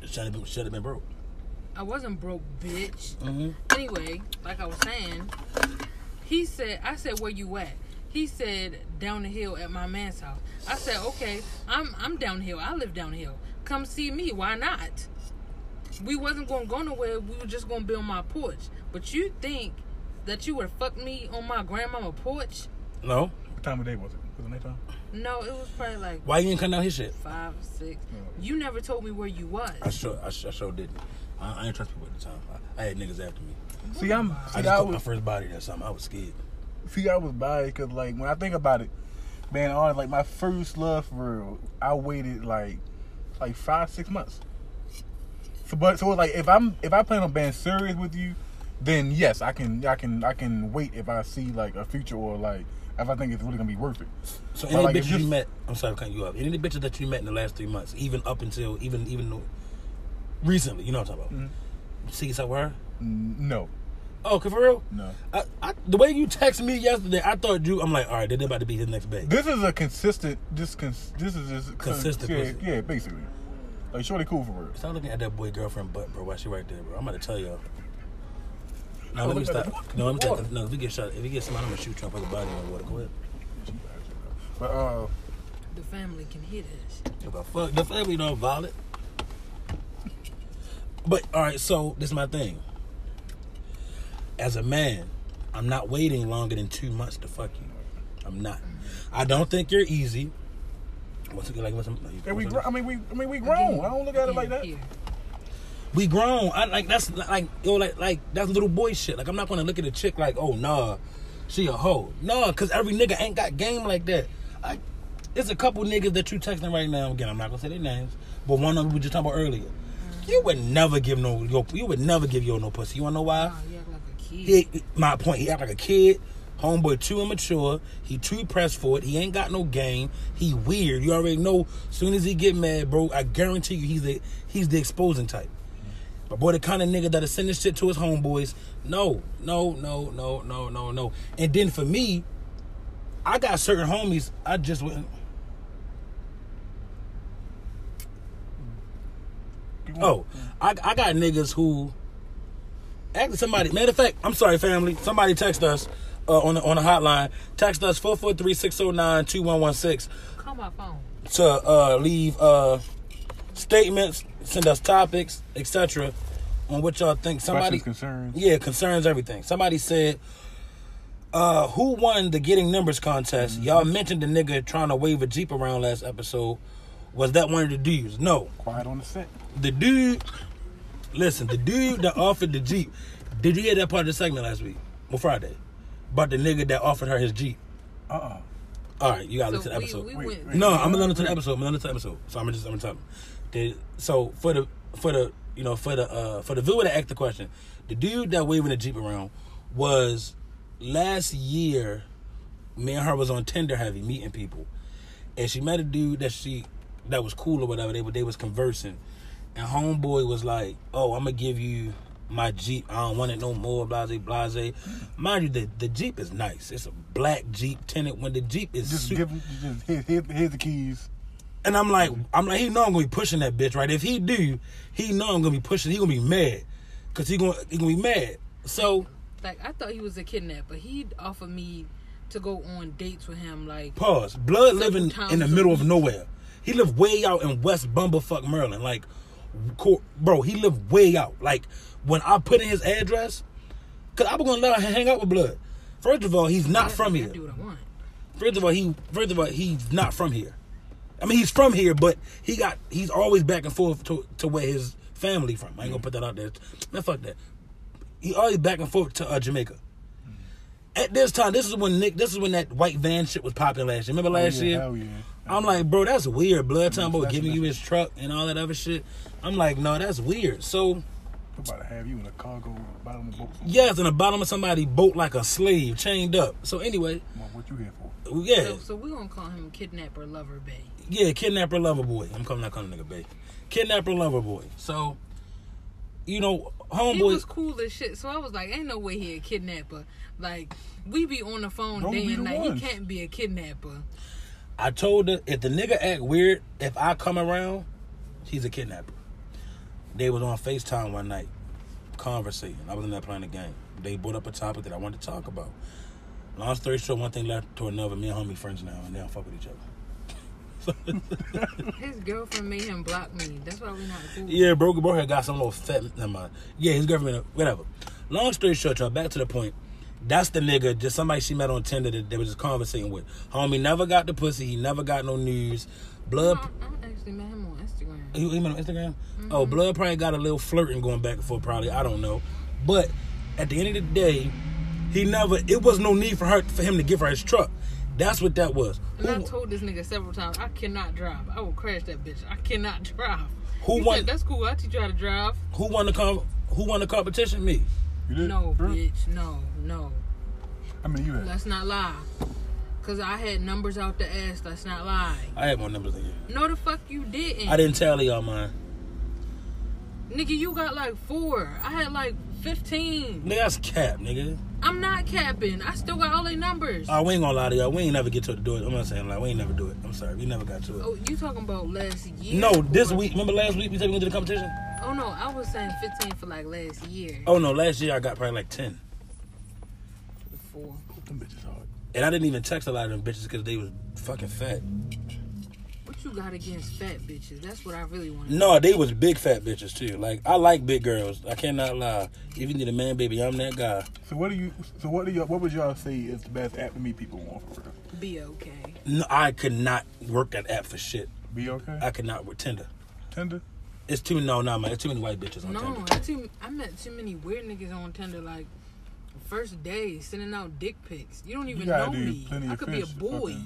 [0.06, 1.02] Should have been, should have been broke.
[1.76, 3.16] I wasn't broke, bitch.
[3.16, 3.50] Mm-hmm.
[3.74, 5.30] Anyway, like I was saying,
[6.24, 7.68] he said, I said, where you at?
[8.10, 10.40] He said, down the hill at my man's house.
[10.66, 12.58] I said, okay, I'm I'm downhill.
[12.58, 13.36] I live downhill.
[13.64, 14.32] Come see me.
[14.32, 15.06] Why not?
[16.04, 17.20] We wasn't gonna go nowhere.
[17.20, 18.58] We were just gonna be on my porch.
[18.92, 19.72] But you think
[20.26, 22.66] that you would fuck me on my grandmama porch?
[23.02, 24.20] No, What time of day was it?
[24.36, 24.78] Was it nighttime?
[25.12, 27.14] No, it was probably like why you didn't come down his shit?
[27.14, 27.96] five, six.
[28.12, 28.26] Oh.
[28.40, 29.72] You never told me where you was.
[29.82, 30.98] I sure, I sure, I sure didn't.
[31.40, 32.38] I, I didn't trust people at the time.
[32.78, 33.54] I, I had niggas after me.
[33.94, 34.32] See, I'm.
[34.32, 35.86] I See, just I caught my first body or something.
[35.86, 36.32] I was scared.
[36.88, 38.90] See, I was biased because, like, when I think about it,
[39.52, 42.78] man, on like my first love for real, I waited like,
[43.40, 44.40] like five, six months.
[45.66, 48.34] So, but so like, if I'm if I plan on being serious with you,
[48.80, 52.16] then yes, I can, I can, I can wait if I see like a future
[52.16, 52.64] or like
[52.98, 54.08] if I think it's really gonna be worth it.
[54.54, 56.34] So But, any like, bitches you met, I'm sorry cutting you up.
[56.36, 59.42] Any bitches that you met in the last three months, even up until even even
[60.42, 61.50] recently, you know what I'm talking about.
[61.50, 62.10] Mm-hmm.
[62.10, 62.72] See with her?
[63.00, 63.68] No,
[64.30, 64.82] Oh, for real?
[64.92, 65.10] no.
[65.32, 67.80] I, I, the way you texted me yesterday, I thought you.
[67.80, 69.28] I'm like, all right, they're about to be his next bag.
[69.28, 70.38] This is a consistent.
[70.52, 72.56] This cons, This is just Consistent Yeah, pussy.
[72.70, 73.22] yeah, basically.
[73.92, 74.74] Like, shorty cool for real.
[74.74, 76.24] Stop looking at that boy girlfriend butt, bro.
[76.24, 76.98] Why she right there, bro?
[76.98, 77.58] I'm about to tell y'all.
[79.14, 79.66] No, Oh, let me stop.
[79.96, 80.36] No, let me tell.
[80.50, 82.22] No, if we get shot, if we get somebody, I'm gonna shoot you up with
[82.24, 82.84] the body on the water.
[82.84, 83.08] Go ahead.
[84.58, 85.06] But uh,
[85.74, 87.02] The family can hear this.
[87.22, 87.72] Give fuck.
[87.72, 88.74] The family don't violent.
[91.06, 92.58] But all right, so this is my thing.
[94.38, 95.08] As a man,
[95.54, 97.66] I'm not waiting longer than two months to fuck you.
[98.24, 98.60] I'm not.
[99.12, 100.30] I don't think you're easy.
[101.32, 101.74] What's it like?
[101.74, 101.88] What's,
[102.26, 102.44] yeah, we.
[102.44, 102.98] gr- I mean, we.
[103.10, 103.80] I mean, we grown.
[103.80, 104.64] I don't look at it like that.
[104.64, 104.78] Here.
[105.94, 106.50] we grown.
[106.54, 109.18] I like that's like yo like like that's little boy shit.
[109.18, 110.98] Like I'm not gonna look at a chick like oh nah,
[111.48, 112.12] she a hoe.
[112.22, 114.26] Nah, cause every nigga ain't got game like that.
[114.62, 114.80] Like
[115.34, 117.12] there's a couple niggas that you texting right now.
[117.12, 118.14] Again, I'm not gonna say their names,
[118.46, 119.68] but one of them we just talking about earlier.
[120.26, 121.66] You would never give no yo.
[121.72, 122.96] You would never give yo no pussy.
[122.96, 123.50] You wanna know why?
[123.52, 123.77] Oh, you
[124.30, 125.38] He, my point.
[125.38, 126.20] He act like a kid.
[126.60, 127.80] Homeboy too immature.
[128.02, 129.04] He too pressed for it.
[129.04, 130.10] He ain't got no game.
[130.34, 131.04] He weird.
[131.04, 131.66] You already know.
[131.90, 135.48] Soon as he get mad, bro, I guarantee you he's the he's the exposing type.
[136.28, 138.54] But boy, the kind of nigga that'll send this shit to his homeboys.
[138.84, 141.12] No, no, no, no, no, no, no.
[141.38, 142.24] And then for me,
[143.24, 144.30] I got certain homies.
[144.44, 145.06] I just wouldn't.
[150.00, 150.26] Oh,
[150.60, 151.92] I, I got niggas who.
[153.18, 153.72] Actually, somebody.
[153.72, 154.94] Matter of fact, I'm sorry, family.
[155.02, 155.88] Somebody text us
[156.28, 157.30] uh, on the, on the hotline.
[157.56, 160.96] Text us 443-609-2116 Call my phone.
[161.32, 162.78] to uh, leave uh,
[163.54, 166.12] statements, send us topics, etc.
[166.68, 167.40] On what y'all think.
[167.40, 168.36] Somebody, Questions, concerns.
[168.36, 169.42] yeah, concerns everything.
[169.42, 170.18] Somebody said,
[171.32, 173.64] uh, "Who won the getting numbers contest?" Mm-hmm.
[173.64, 176.58] Y'all mentioned the nigga trying to wave a jeep around last episode.
[177.14, 178.20] Was that one of the dudes?
[178.20, 179.28] No, Quiet on the set.
[179.60, 180.22] the dude.
[181.18, 182.92] Listen, the dude that offered the jeep.
[183.40, 184.76] Did you hear that part of the segment last week?
[185.10, 185.56] Well, Friday,
[186.12, 187.56] about the nigga that offered her his jeep.
[188.08, 188.36] Uh uh
[189.00, 190.06] All right, you gotta So listen to the episode.
[190.06, 190.46] we Wait, went.
[190.46, 190.56] wait.
[190.56, 191.52] No, I'm gonna listen to the episode.
[191.54, 192.18] I'm gonna listen to the episode.
[192.28, 193.02] So I'm gonna just I'm gonna tell them.
[193.50, 196.96] The, so for the for the you know for the uh for the viewer to
[196.96, 197.48] ask the question,
[197.88, 199.30] the dude that waving the jeep around
[199.74, 200.34] was
[200.80, 202.04] last year.
[202.76, 204.64] Me and her was on Tinder heavy meeting people,
[205.36, 206.64] and she met a dude that she
[207.08, 207.92] that was cool or whatever.
[207.92, 208.98] They were they was conversing,
[209.58, 211.92] and homeboy was like, "Oh, I'm gonna give you."
[212.30, 213.86] My Jeep, I don't want it no more.
[213.86, 214.74] Blase, blase.
[215.16, 216.70] Mind you, the, the Jeep is nice.
[216.70, 218.20] It's a black Jeep tinted.
[218.20, 219.40] When the Jeep is Just su- give him.
[219.62, 221.08] Just here, here, here's the keys.
[221.64, 223.90] and I'm like, I'm like, he know I'm gonna be pushing that bitch, right?
[223.90, 224.58] If he do,
[224.92, 225.90] he know I'm gonna be pushing.
[225.90, 226.64] He gonna be mad,
[227.14, 228.36] cause he gonna he gonna be mad.
[228.66, 229.06] So
[229.42, 230.74] Like I thought he was a kidnapper.
[230.74, 231.86] He'd offer me
[232.28, 233.66] to go on dates with him.
[233.66, 234.34] Like pause.
[234.36, 236.26] Blood living in the middle of nowhere.
[236.62, 238.82] He lived way out in West Bumblefuck, Maryland.
[238.84, 239.08] Like, co-
[240.20, 241.34] bro, he lived way out.
[241.40, 241.64] Like
[242.04, 243.42] when I put in his address,
[244.16, 245.58] cause I was gonna let him hang out with Blood.
[246.00, 247.28] First of all, he's not from here.
[247.28, 247.76] do what
[248.36, 250.54] First of all, he first of all he's not from here.
[251.20, 254.46] I mean, he's from here, but he got he's always back and forth to to
[254.48, 255.70] where his family from.
[255.78, 256.52] I ain't gonna put that out there.
[256.92, 257.34] Man, fuck that.
[258.20, 259.74] He always back and forth to uh, Jamaica.
[260.96, 263.52] At this time, this is when Nick, this is when that white van shit was
[263.52, 264.16] popping last year.
[264.16, 264.80] Remember last Oh, yeah, year?
[264.80, 265.04] Hell yeah.
[265.46, 266.66] I'm like, bro, that's weird.
[266.66, 269.04] Blood time about giving you his truck and all that other shit.
[269.42, 270.62] I'm like, no, that's weird.
[270.64, 270.92] So
[271.56, 272.74] I'm about to have you in a cargo
[273.04, 273.50] bottom of the boat.
[273.64, 276.54] yes, in the bottom of somebody's boat like a slave, chained up.
[276.64, 278.42] So anyway, Come on, what you here for?
[278.44, 280.80] yeah, So, so we're gonna call him kidnapper lover bay.
[281.08, 282.28] Yeah, kidnapper lover boy.
[282.34, 283.26] I'm coming not calling nigga babe.
[283.70, 284.64] Kidnapper lover boy.
[284.76, 285.16] So,
[286.26, 287.22] you know, He homeboy.
[287.24, 290.04] was cool as shit, so I was like, ain't no way he a kidnapper.
[290.38, 290.74] Like,
[291.06, 292.58] we be on the phone Don't day and night.
[292.60, 292.80] ones.
[292.82, 294.02] He can't be a kidnapper.
[294.78, 297.84] I told her if the nigga act weird, if I come around,
[298.44, 299.12] he's a kidnapper.
[300.18, 301.46] They was on FaceTime one night,
[302.16, 302.76] conversating.
[302.88, 303.72] I was in there playing the game.
[304.02, 305.70] They brought up a topic that I wanted to talk about.
[306.56, 308.16] Long story short, one thing led to another.
[308.16, 311.20] Me and homie friends now, and they don't fuck with each other.
[312.00, 313.60] His girlfriend made him block me.
[313.64, 314.50] That's why we not cool.
[314.50, 316.02] Yeah, bro, bro had got some little fat.
[316.16, 316.50] Never mind.
[316.78, 317.84] Yeah, his girlfriend, whatever.
[318.28, 319.72] Long story short, y'all, back to the point.
[320.26, 323.24] That's the nigga, just somebody she met on Tinder that they was just conversating with.
[323.52, 324.66] Homie never got the pussy.
[324.66, 325.86] He never got no news.
[326.28, 326.58] Blood.
[326.58, 328.36] I, I actually met him on Instagram.
[328.38, 329.14] You you met on Instagram?
[329.40, 329.52] Mm-hmm.
[329.52, 331.62] Oh, Blood probably got a little flirting going back and forth.
[331.62, 332.42] Probably, I don't know.
[332.84, 333.10] But
[333.56, 334.50] at the end of the day,
[335.12, 335.58] he never.
[335.66, 337.70] It was no need for her for him to give her his truck.
[338.18, 338.98] That's what that was.
[339.18, 341.48] And I told this nigga several times, I cannot drive.
[341.56, 342.38] I will crash that bitch.
[342.50, 343.46] I cannot drive.
[343.84, 344.64] Who he won- said, That's cool.
[344.64, 345.54] I teach you how to drive.
[345.74, 347.64] who won the com- Who won the competition?
[347.64, 347.80] Me.
[348.28, 348.48] You did?
[348.48, 348.94] No, For real?
[348.96, 349.26] bitch.
[349.28, 350.12] No, no.
[351.04, 351.46] I mean, you had.
[351.46, 352.14] Let's not lie.
[353.02, 354.60] Cause I had numbers out the ass.
[354.64, 355.38] Let's not lie.
[355.56, 356.32] I had more numbers than you.
[356.54, 357.68] No, the fuck you didn't.
[357.68, 358.70] I didn't tally y'all mine.
[360.30, 361.70] Nigga, you got like four.
[361.82, 363.42] I had like fifteen.
[363.46, 364.58] Nigga, that's cap, nigga.
[364.82, 365.80] I'm not capping.
[365.80, 367.06] I still got all their numbers.
[367.08, 367.90] Oh, we ain't gonna lie to y'all.
[367.90, 368.84] We ain't never get to do it.
[368.84, 369.96] I'm not saying like we ain't never do it.
[370.04, 371.02] I'm sorry, we never got to it.
[371.02, 372.60] oh, you talking about last year?
[372.60, 373.32] No, this week.
[373.32, 374.70] Remember last week we said we went to the competition?
[375.02, 377.38] Oh no, I was saying fifteen for like last year.
[377.46, 379.00] Oh no, last year I got probably like ten,
[380.72, 380.94] Four.
[381.26, 381.86] Them bitches hard.
[382.14, 384.80] and I didn't even text a lot of them bitches because they was fucking fat.
[386.06, 387.60] What you got against fat bitches?
[387.60, 388.48] That's what I really want.
[388.50, 390.16] No, they was big fat bitches too.
[390.16, 391.44] Like I like big girls.
[391.46, 392.28] I cannot lie.
[392.50, 394.04] If you need a man, baby, I'm that guy.
[394.28, 394.72] So what do you?
[395.00, 395.42] So what do you?
[395.42, 397.92] What would y'all say is the best app to meet people on for real?
[398.20, 398.94] Be okay.
[399.06, 401.28] No, I could not work that app for shit.
[401.54, 401.98] Be okay.
[402.02, 402.86] I could not work Tinder.
[403.30, 403.60] Tinder.
[404.08, 404.92] It's too no, no, man.
[404.92, 406.00] It's too many white bitches on No, Tinder.
[406.12, 408.40] I, too, I met too many weird niggas on Tinder.
[408.40, 408.66] Like
[409.46, 411.42] first day, sending out dick pics.
[411.46, 412.46] You don't even gotta know do me.
[412.48, 413.56] plenty I of could be a boy.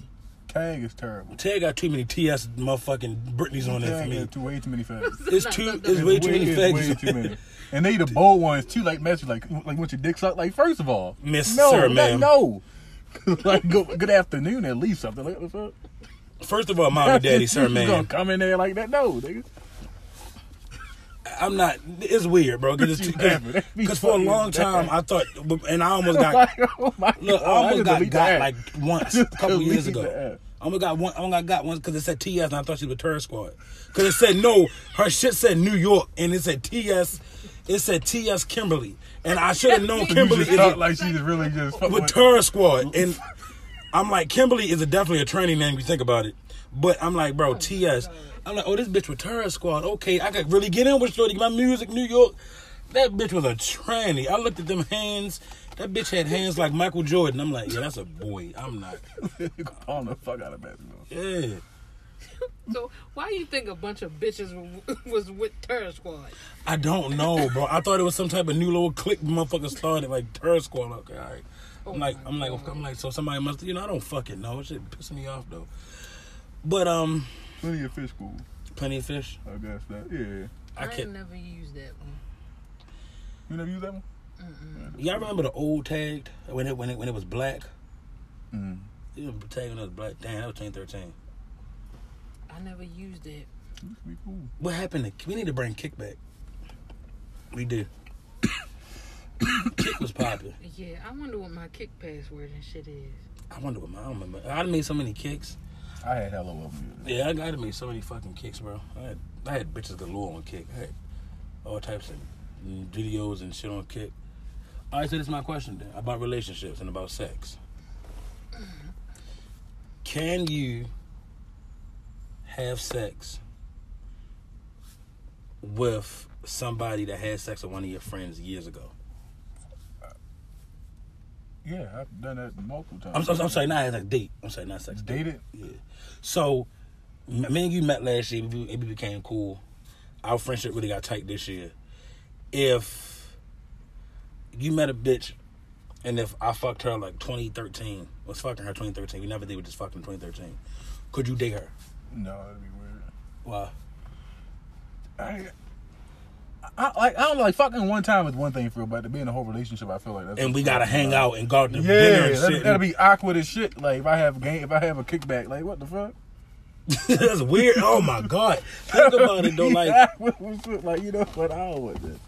[0.48, 1.34] Tag is terrible.
[1.36, 4.26] Tag got too many TS motherfucking Britneys on there for me.
[4.26, 5.16] too way too many facts.
[5.28, 5.64] It's too.
[5.66, 7.36] not- It's way too many it's way too many.
[7.70, 10.36] And they the bold ones too, like message like like once your dick sucked.
[10.36, 12.20] Like first of all, Miss no, Sir, like, ma'am.
[12.20, 12.62] no.
[13.44, 16.46] like go, good afternoon at least something like what the fuck.
[16.46, 17.84] First of all, mommy, daddy, sir, man.
[17.84, 18.90] You gonna come in there like that?
[18.90, 19.44] No, nigga.
[21.42, 21.76] I'm not.
[22.00, 22.76] It's weird, bro.
[22.78, 23.12] You laughing.
[23.18, 24.88] That be Because for a long time.
[24.90, 25.24] I thought,
[25.68, 26.34] and I almost got.
[26.34, 30.38] like, oh Look, I almost just got got like once a couple years ago.
[30.60, 31.12] I only got one.
[31.16, 33.18] I only got, one because it said TS, and I thought she was a terror
[33.18, 33.54] squad.
[33.88, 37.20] Because it said no, her shit said New York, and it said TS.
[37.66, 41.12] It said TS Kimberly, and I should have known You Kimberly just is like she
[41.12, 43.18] just really just with with- terror squad, and
[43.92, 45.74] I'm like Kimberly is a definitely a training name.
[45.74, 46.34] If you think about it,
[46.74, 48.08] but I'm like, bro, TS.
[48.44, 49.84] I'm like, oh, this bitch with terror squad.
[49.84, 51.34] Okay, I could really get in with Shorty.
[51.34, 52.34] My music, New York.
[52.92, 54.28] That bitch was a tranny.
[54.28, 55.40] I looked at them hands.
[55.76, 57.40] That bitch had hands like Michael Jordan.
[57.40, 58.52] I'm like, yeah, that's a boy.
[58.56, 58.96] I'm not.
[59.86, 61.06] calling the fuck out of basketball.
[61.08, 61.54] Yeah.
[62.72, 64.52] So why do you think a bunch of bitches
[65.06, 66.30] was with Terror Squad?
[66.66, 67.66] I don't know, bro.
[67.70, 70.92] I thought it was some type of new little click motherfucker started like Terror Squad.
[70.92, 71.42] Okay, all right.
[71.86, 74.40] I'm Oh like, I'm like, I'm like, so somebody must, you know, I don't fucking
[74.40, 74.60] know.
[74.60, 75.66] It shit pissing me off though.
[76.64, 77.26] But um,
[77.62, 78.34] Plenty of fish school.
[78.74, 79.38] plenty of fish.
[79.46, 80.06] I guess that.
[80.10, 80.46] Yeah.
[80.76, 81.12] I I, can't.
[81.12, 82.12] never use that one.
[83.48, 84.02] You never use that one?
[84.98, 87.62] Y'all remember the old tagged when it when it when it was black?
[88.52, 88.78] Mm.
[89.14, 90.14] You know, tagging us black.
[90.20, 91.12] Damn, that was 2013.
[92.50, 93.46] I never used it.
[93.82, 94.40] Used to be cool.
[94.58, 95.12] What happened?
[95.16, 96.16] To, we need to bring kickback.
[97.54, 97.86] We do.
[99.76, 100.54] Kik was popular.
[100.76, 103.12] Yeah, I wonder what my Kik password and shit is.
[103.50, 104.42] I wonder what my I don't remember.
[104.48, 105.56] I made so many Kiks.
[106.04, 107.02] I had hella of them.
[107.06, 108.80] Yeah, I got to make so many fucking Kiks, bro.
[108.96, 110.66] I had I had bitches galore on Kik.
[110.76, 110.94] I had
[111.64, 112.16] all types of
[112.92, 114.12] videos and shit on Kik.
[114.92, 117.56] All right, so this is my question then about relationships and about sex.
[120.04, 120.86] Can you
[122.44, 123.38] have sex
[125.62, 128.90] with somebody that had sex with one of your friends years ago?
[131.64, 133.28] Yeah, I've done that multiple I'm, times.
[133.28, 134.30] I'm, I'm sorry, not as a date.
[134.42, 135.00] I'm sorry, not sex.
[135.02, 135.40] Dated?
[135.52, 135.66] Yeah.
[136.20, 136.66] So,
[137.28, 138.44] me and you met last year.
[138.44, 139.62] We, we became cool.
[140.24, 141.70] Our friendship really got tight this year.
[142.50, 143.36] If
[144.58, 145.32] you met a bitch,
[146.04, 149.62] and if I fucked her like 2013, was fucking her 2013, we never did, we
[149.62, 150.56] just fucked in 2013.
[151.12, 151.68] Could you date her?
[152.14, 153.02] No, that'd be weird.
[153.44, 153.70] Why?
[155.18, 155.46] I,
[156.78, 159.08] I like I don't like fucking one time is one thing for real, but to
[159.08, 161.48] be in a whole relationship, I feel like that's And we gotta hang out and
[161.48, 162.64] go out to dinner Yeah, and that'd, shit.
[162.64, 163.80] that'd be awkward as shit.
[163.80, 166.14] Like if I have game, if I have a kickback, like what the fuck?
[167.08, 167.76] That's weird.
[167.78, 168.58] Oh my god.
[168.86, 170.18] Think about it though, like
[170.82, 171.52] like you know what?
[171.52, 172.18] I don't want this.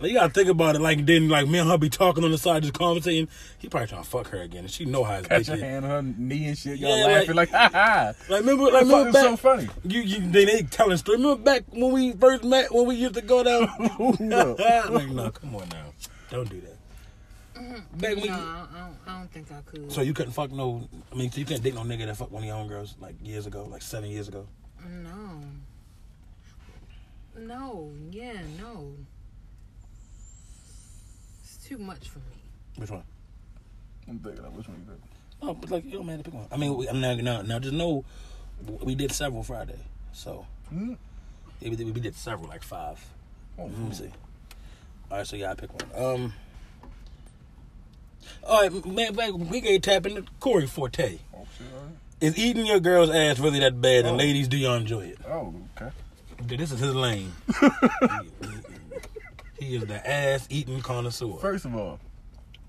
[0.00, 0.80] Like, you gotta think about it.
[0.80, 3.28] Like then, like me and her be talking on the side, just conversating.
[3.58, 5.56] He probably trying to fuck her again, and she know how his Got bitch your
[5.58, 6.78] hand on her knee and shit.
[6.78, 8.12] Y'all Yeah, laughing like, ha ha.
[8.28, 9.24] Like remember, like Like, remember it's back.
[9.24, 9.68] so funny.
[9.84, 11.16] You, you, they, they telling story.
[11.18, 13.68] Remember back when we first met, when we used to go down.
[14.94, 15.86] Like, no, come on now,
[16.30, 16.76] don't do that.
[17.60, 17.98] Mm-hmm.
[17.98, 19.92] Back when No, you- I don't, I don't think I could.
[19.92, 20.88] so you couldn't fuck no.
[21.12, 22.96] I mean, so you couldn't date no nigga that fucked one of your own girls
[23.00, 24.44] like years ago, like seven years ago.
[24.84, 25.40] No.
[27.36, 28.92] No, yeah, no.
[31.64, 32.24] It's too much for me.
[32.76, 33.04] Which one?
[34.06, 35.00] I'm thinking, like, which one you think?
[35.40, 36.46] Oh, but like, yo, man, pick one.
[36.52, 38.04] I mean, we, I'm now, now, now, just know
[38.82, 39.78] we did several Friday,
[40.12, 40.92] so Hmm?
[41.60, 43.02] yeah, we did, we did several, like five.
[43.58, 44.10] Oh, Let me see.
[45.10, 46.04] All right, so yeah, I pick one.
[46.04, 46.32] Um.
[48.46, 51.18] All right, man, man, we can tap into Corey Forte.
[51.34, 51.92] Oh, shit, all right.
[52.20, 54.04] Is eating your girl's ass really that bad?
[54.04, 54.18] And Oh.
[54.18, 55.18] ladies, do y'all enjoy it?
[55.26, 55.90] Oh, okay.
[56.44, 57.32] Dude, This is his lane.
[59.58, 61.36] he, is the ass eating connoisseur.
[61.40, 62.00] First of all,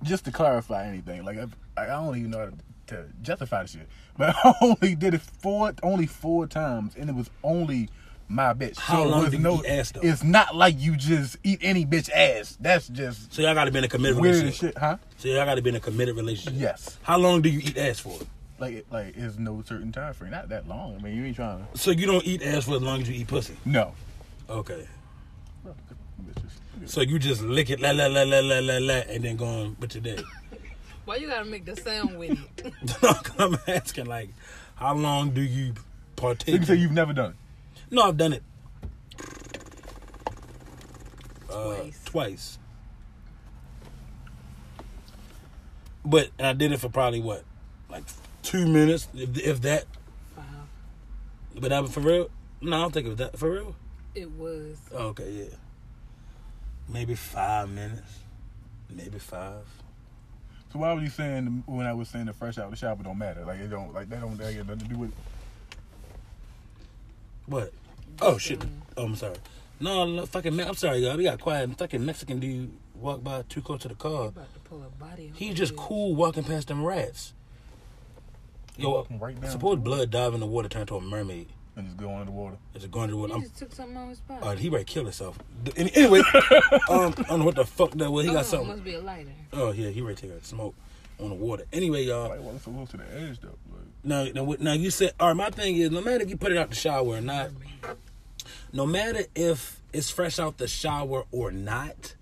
[0.03, 1.47] just to clarify anything, like I,
[1.81, 2.53] I don't even know how to,
[2.87, 7.15] to justify the shit, but I only did it four, only four times, and it
[7.15, 7.89] was only
[8.27, 8.77] my bitch.
[8.77, 10.01] How so long you no, eat ass, though?
[10.03, 12.57] It's not like you just eat any bitch ass.
[12.59, 14.73] That's just So y'all got to be in a committed relationship.
[14.73, 14.97] shit, huh?
[15.17, 16.59] So y'all got to be in a committed relationship.
[16.59, 16.97] Yes.
[17.03, 18.17] How long do you eat ass for?
[18.57, 20.31] Like, like, it's no certain time frame.
[20.31, 20.95] Not that long.
[20.95, 21.77] I mean, you ain't trying to.
[21.77, 23.55] So you don't eat ass for as long as you eat pussy.
[23.65, 23.93] No.
[24.49, 24.87] Okay.
[26.85, 26.89] Bitches.
[26.89, 29.45] So you just lick it, la la la la la la la, and then go
[29.45, 30.23] on with your day.
[31.05, 32.73] Why you gotta make the sound with it?
[33.39, 34.29] I'm asking, like,
[34.75, 35.81] how long do you So
[36.15, 36.59] partake?
[36.61, 37.35] you say you've never done.
[37.91, 38.43] No, I've done it
[41.51, 42.01] uh, Twice.
[42.05, 42.59] twice.
[46.03, 47.43] But I did it for probably what,
[47.89, 48.03] like
[48.43, 49.85] two minutes, if, if that.
[50.35, 50.43] Wow.
[51.55, 52.29] But that was for real.
[52.61, 53.75] No, I don't think it was that for real.
[54.15, 54.77] It was.
[54.91, 55.55] Oh, okay, yeah.
[56.87, 58.19] Maybe five minutes.
[58.89, 59.65] Maybe five.
[60.71, 62.97] So why were you saying when I was saying the fresh out of the shower
[63.01, 63.43] don't matter?
[63.45, 65.13] Like it don't like that don't that got nothing to do with.
[67.47, 67.71] What?
[68.21, 68.63] Oh shit!
[68.97, 69.35] Oh, I'm sorry.
[69.79, 70.55] No, no fucking.
[70.55, 71.17] Me- I'm sorry, y'all.
[71.17, 71.77] We got quiet.
[71.77, 74.27] Fucking Mexican dude walked by too close to the car.
[74.27, 75.31] about to pull a body.
[75.35, 75.77] He's just bitch.
[75.77, 77.33] cool walking past them rats.
[78.77, 81.47] Yo, walking right down suppose blood dive in the water turned to a mermaid.
[81.77, 82.55] And just go under the water.
[82.73, 83.33] It's a going to the water.
[83.33, 84.41] He I'm, just took something on his spot.
[84.41, 85.37] uh, he might kill himself.
[85.75, 86.19] Anyway,
[86.89, 88.23] um, I don't know what the fuck that was.
[88.25, 88.69] He oh, got it something.
[88.69, 89.31] must be a lighter.
[89.51, 90.73] Oh yeah, he ready to take a smoke
[91.19, 91.65] on the water.
[91.73, 92.29] Anyway, y'all.
[92.29, 93.57] Like wasn't so close to the edge though.
[93.71, 95.35] Like, Now, now, now you said, all right.
[95.37, 97.49] My thing is, no matter if you put it out the shower or not,
[98.71, 102.15] no matter if it's fresh out the shower or not,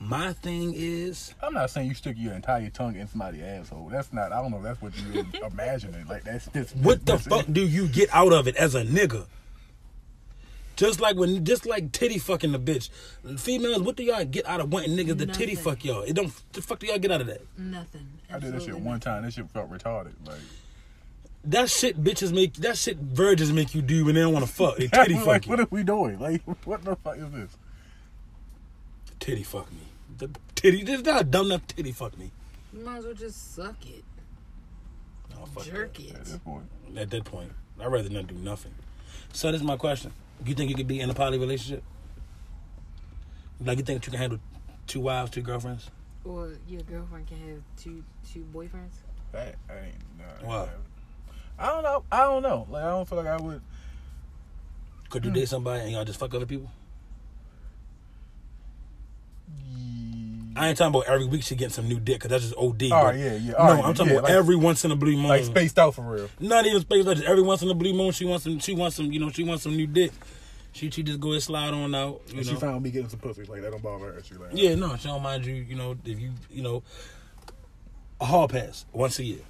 [0.00, 3.88] my thing is, I'm not saying you stick your entire tongue in somebody's asshole.
[3.90, 4.32] That's not.
[4.32, 4.62] I don't know.
[4.62, 6.06] That's what you imagining.
[6.06, 7.52] Like that's just what the that's fuck it.
[7.52, 9.26] do you get out of it as a nigga?
[10.76, 12.88] Just like when, just like titty fucking the bitch.
[13.40, 16.02] Females, what do y'all get out of wanting niggas to titty fuck y'all?
[16.02, 16.32] It don't.
[16.52, 17.40] The fuck do y'all get out of that?
[17.58, 18.06] Nothing.
[18.32, 19.24] I did that shit one time.
[19.24, 20.12] That shit felt retarded.
[20.24, 20.38] Like
[21.42, 22.54] That shit bitches make.
[22.54, 24.76] That shit virgins make you do when they don't want to fuck.
[24.76, 25.50] They titty fuck like, you.
[25.50, 26.20] what are we doing?
[26.20, 27.56] Like what the fuck is this?
[29.20, 29.80] Titty fuck me.
[30.18, 30.82] The titty.
[30.84, 31.66] This is not dumb enough.
[31.66, 32.30] Titty fuck me.
[32.72, 34.04] You might as well just suck it,
[35.36, 36.02] Oh, fuck jerk that.
[36.02, 36.14] it.
[36.14, 36.64] At this point,
[36.96, 38.74] At that point, I'd rather not do nothing.
[39.32, 40.12] So this is my question.
[40.44, 41.82] You think you could be in a poly relationship?
[43.60, 44.38] Like you think you can handle
[44.86, 45.90] two wives, two girlfriends?
[46.24, 48.98] Or your girlfriend can have two two boyfriends.
[49.32, 49.94] that I ain't.
[50.18, 50.68] Nah, Why?
[51.58, 52.04] I don't know.
[52.12, 52.66] I don't know.
[52.70, 53.60] Like I don't feel like I would.
[55.10, 55.36] Could you hmm.
[55.36, 56.70] date somebody and y'all just fuck other people?
[60.56, 62.82] I ain't talking about every week she getting some new dick because that's just OD.
[62.84, 63.52] Oh but- yeah, yeah.
[63.52, 65.28] No, All right, I'm talking yeah, about like, every once in a blue moon.
[65.28, 66.28] like spaced out for real.
[66.40, 68.58] Not even space like just every once in a blue moon she wants some.
[68.58, 69.12] She wants some.
[69.12, 70.10] You know, she wants some new dick.
[70.72, 72.22] She she just go and slide on out.
[72.28, 72.52] You And know.
[72.54, 73.44] she found me getting some pussy.
[73.44, 74.22] Like that don't bother her.
[74.22, 74.76] She like Yeah, oh.
[74.76, 75.54] no, she don't mind you.
[75.54, 76.82] You know, if you, you know,
[78.20, 79.40] a hall pass once a year.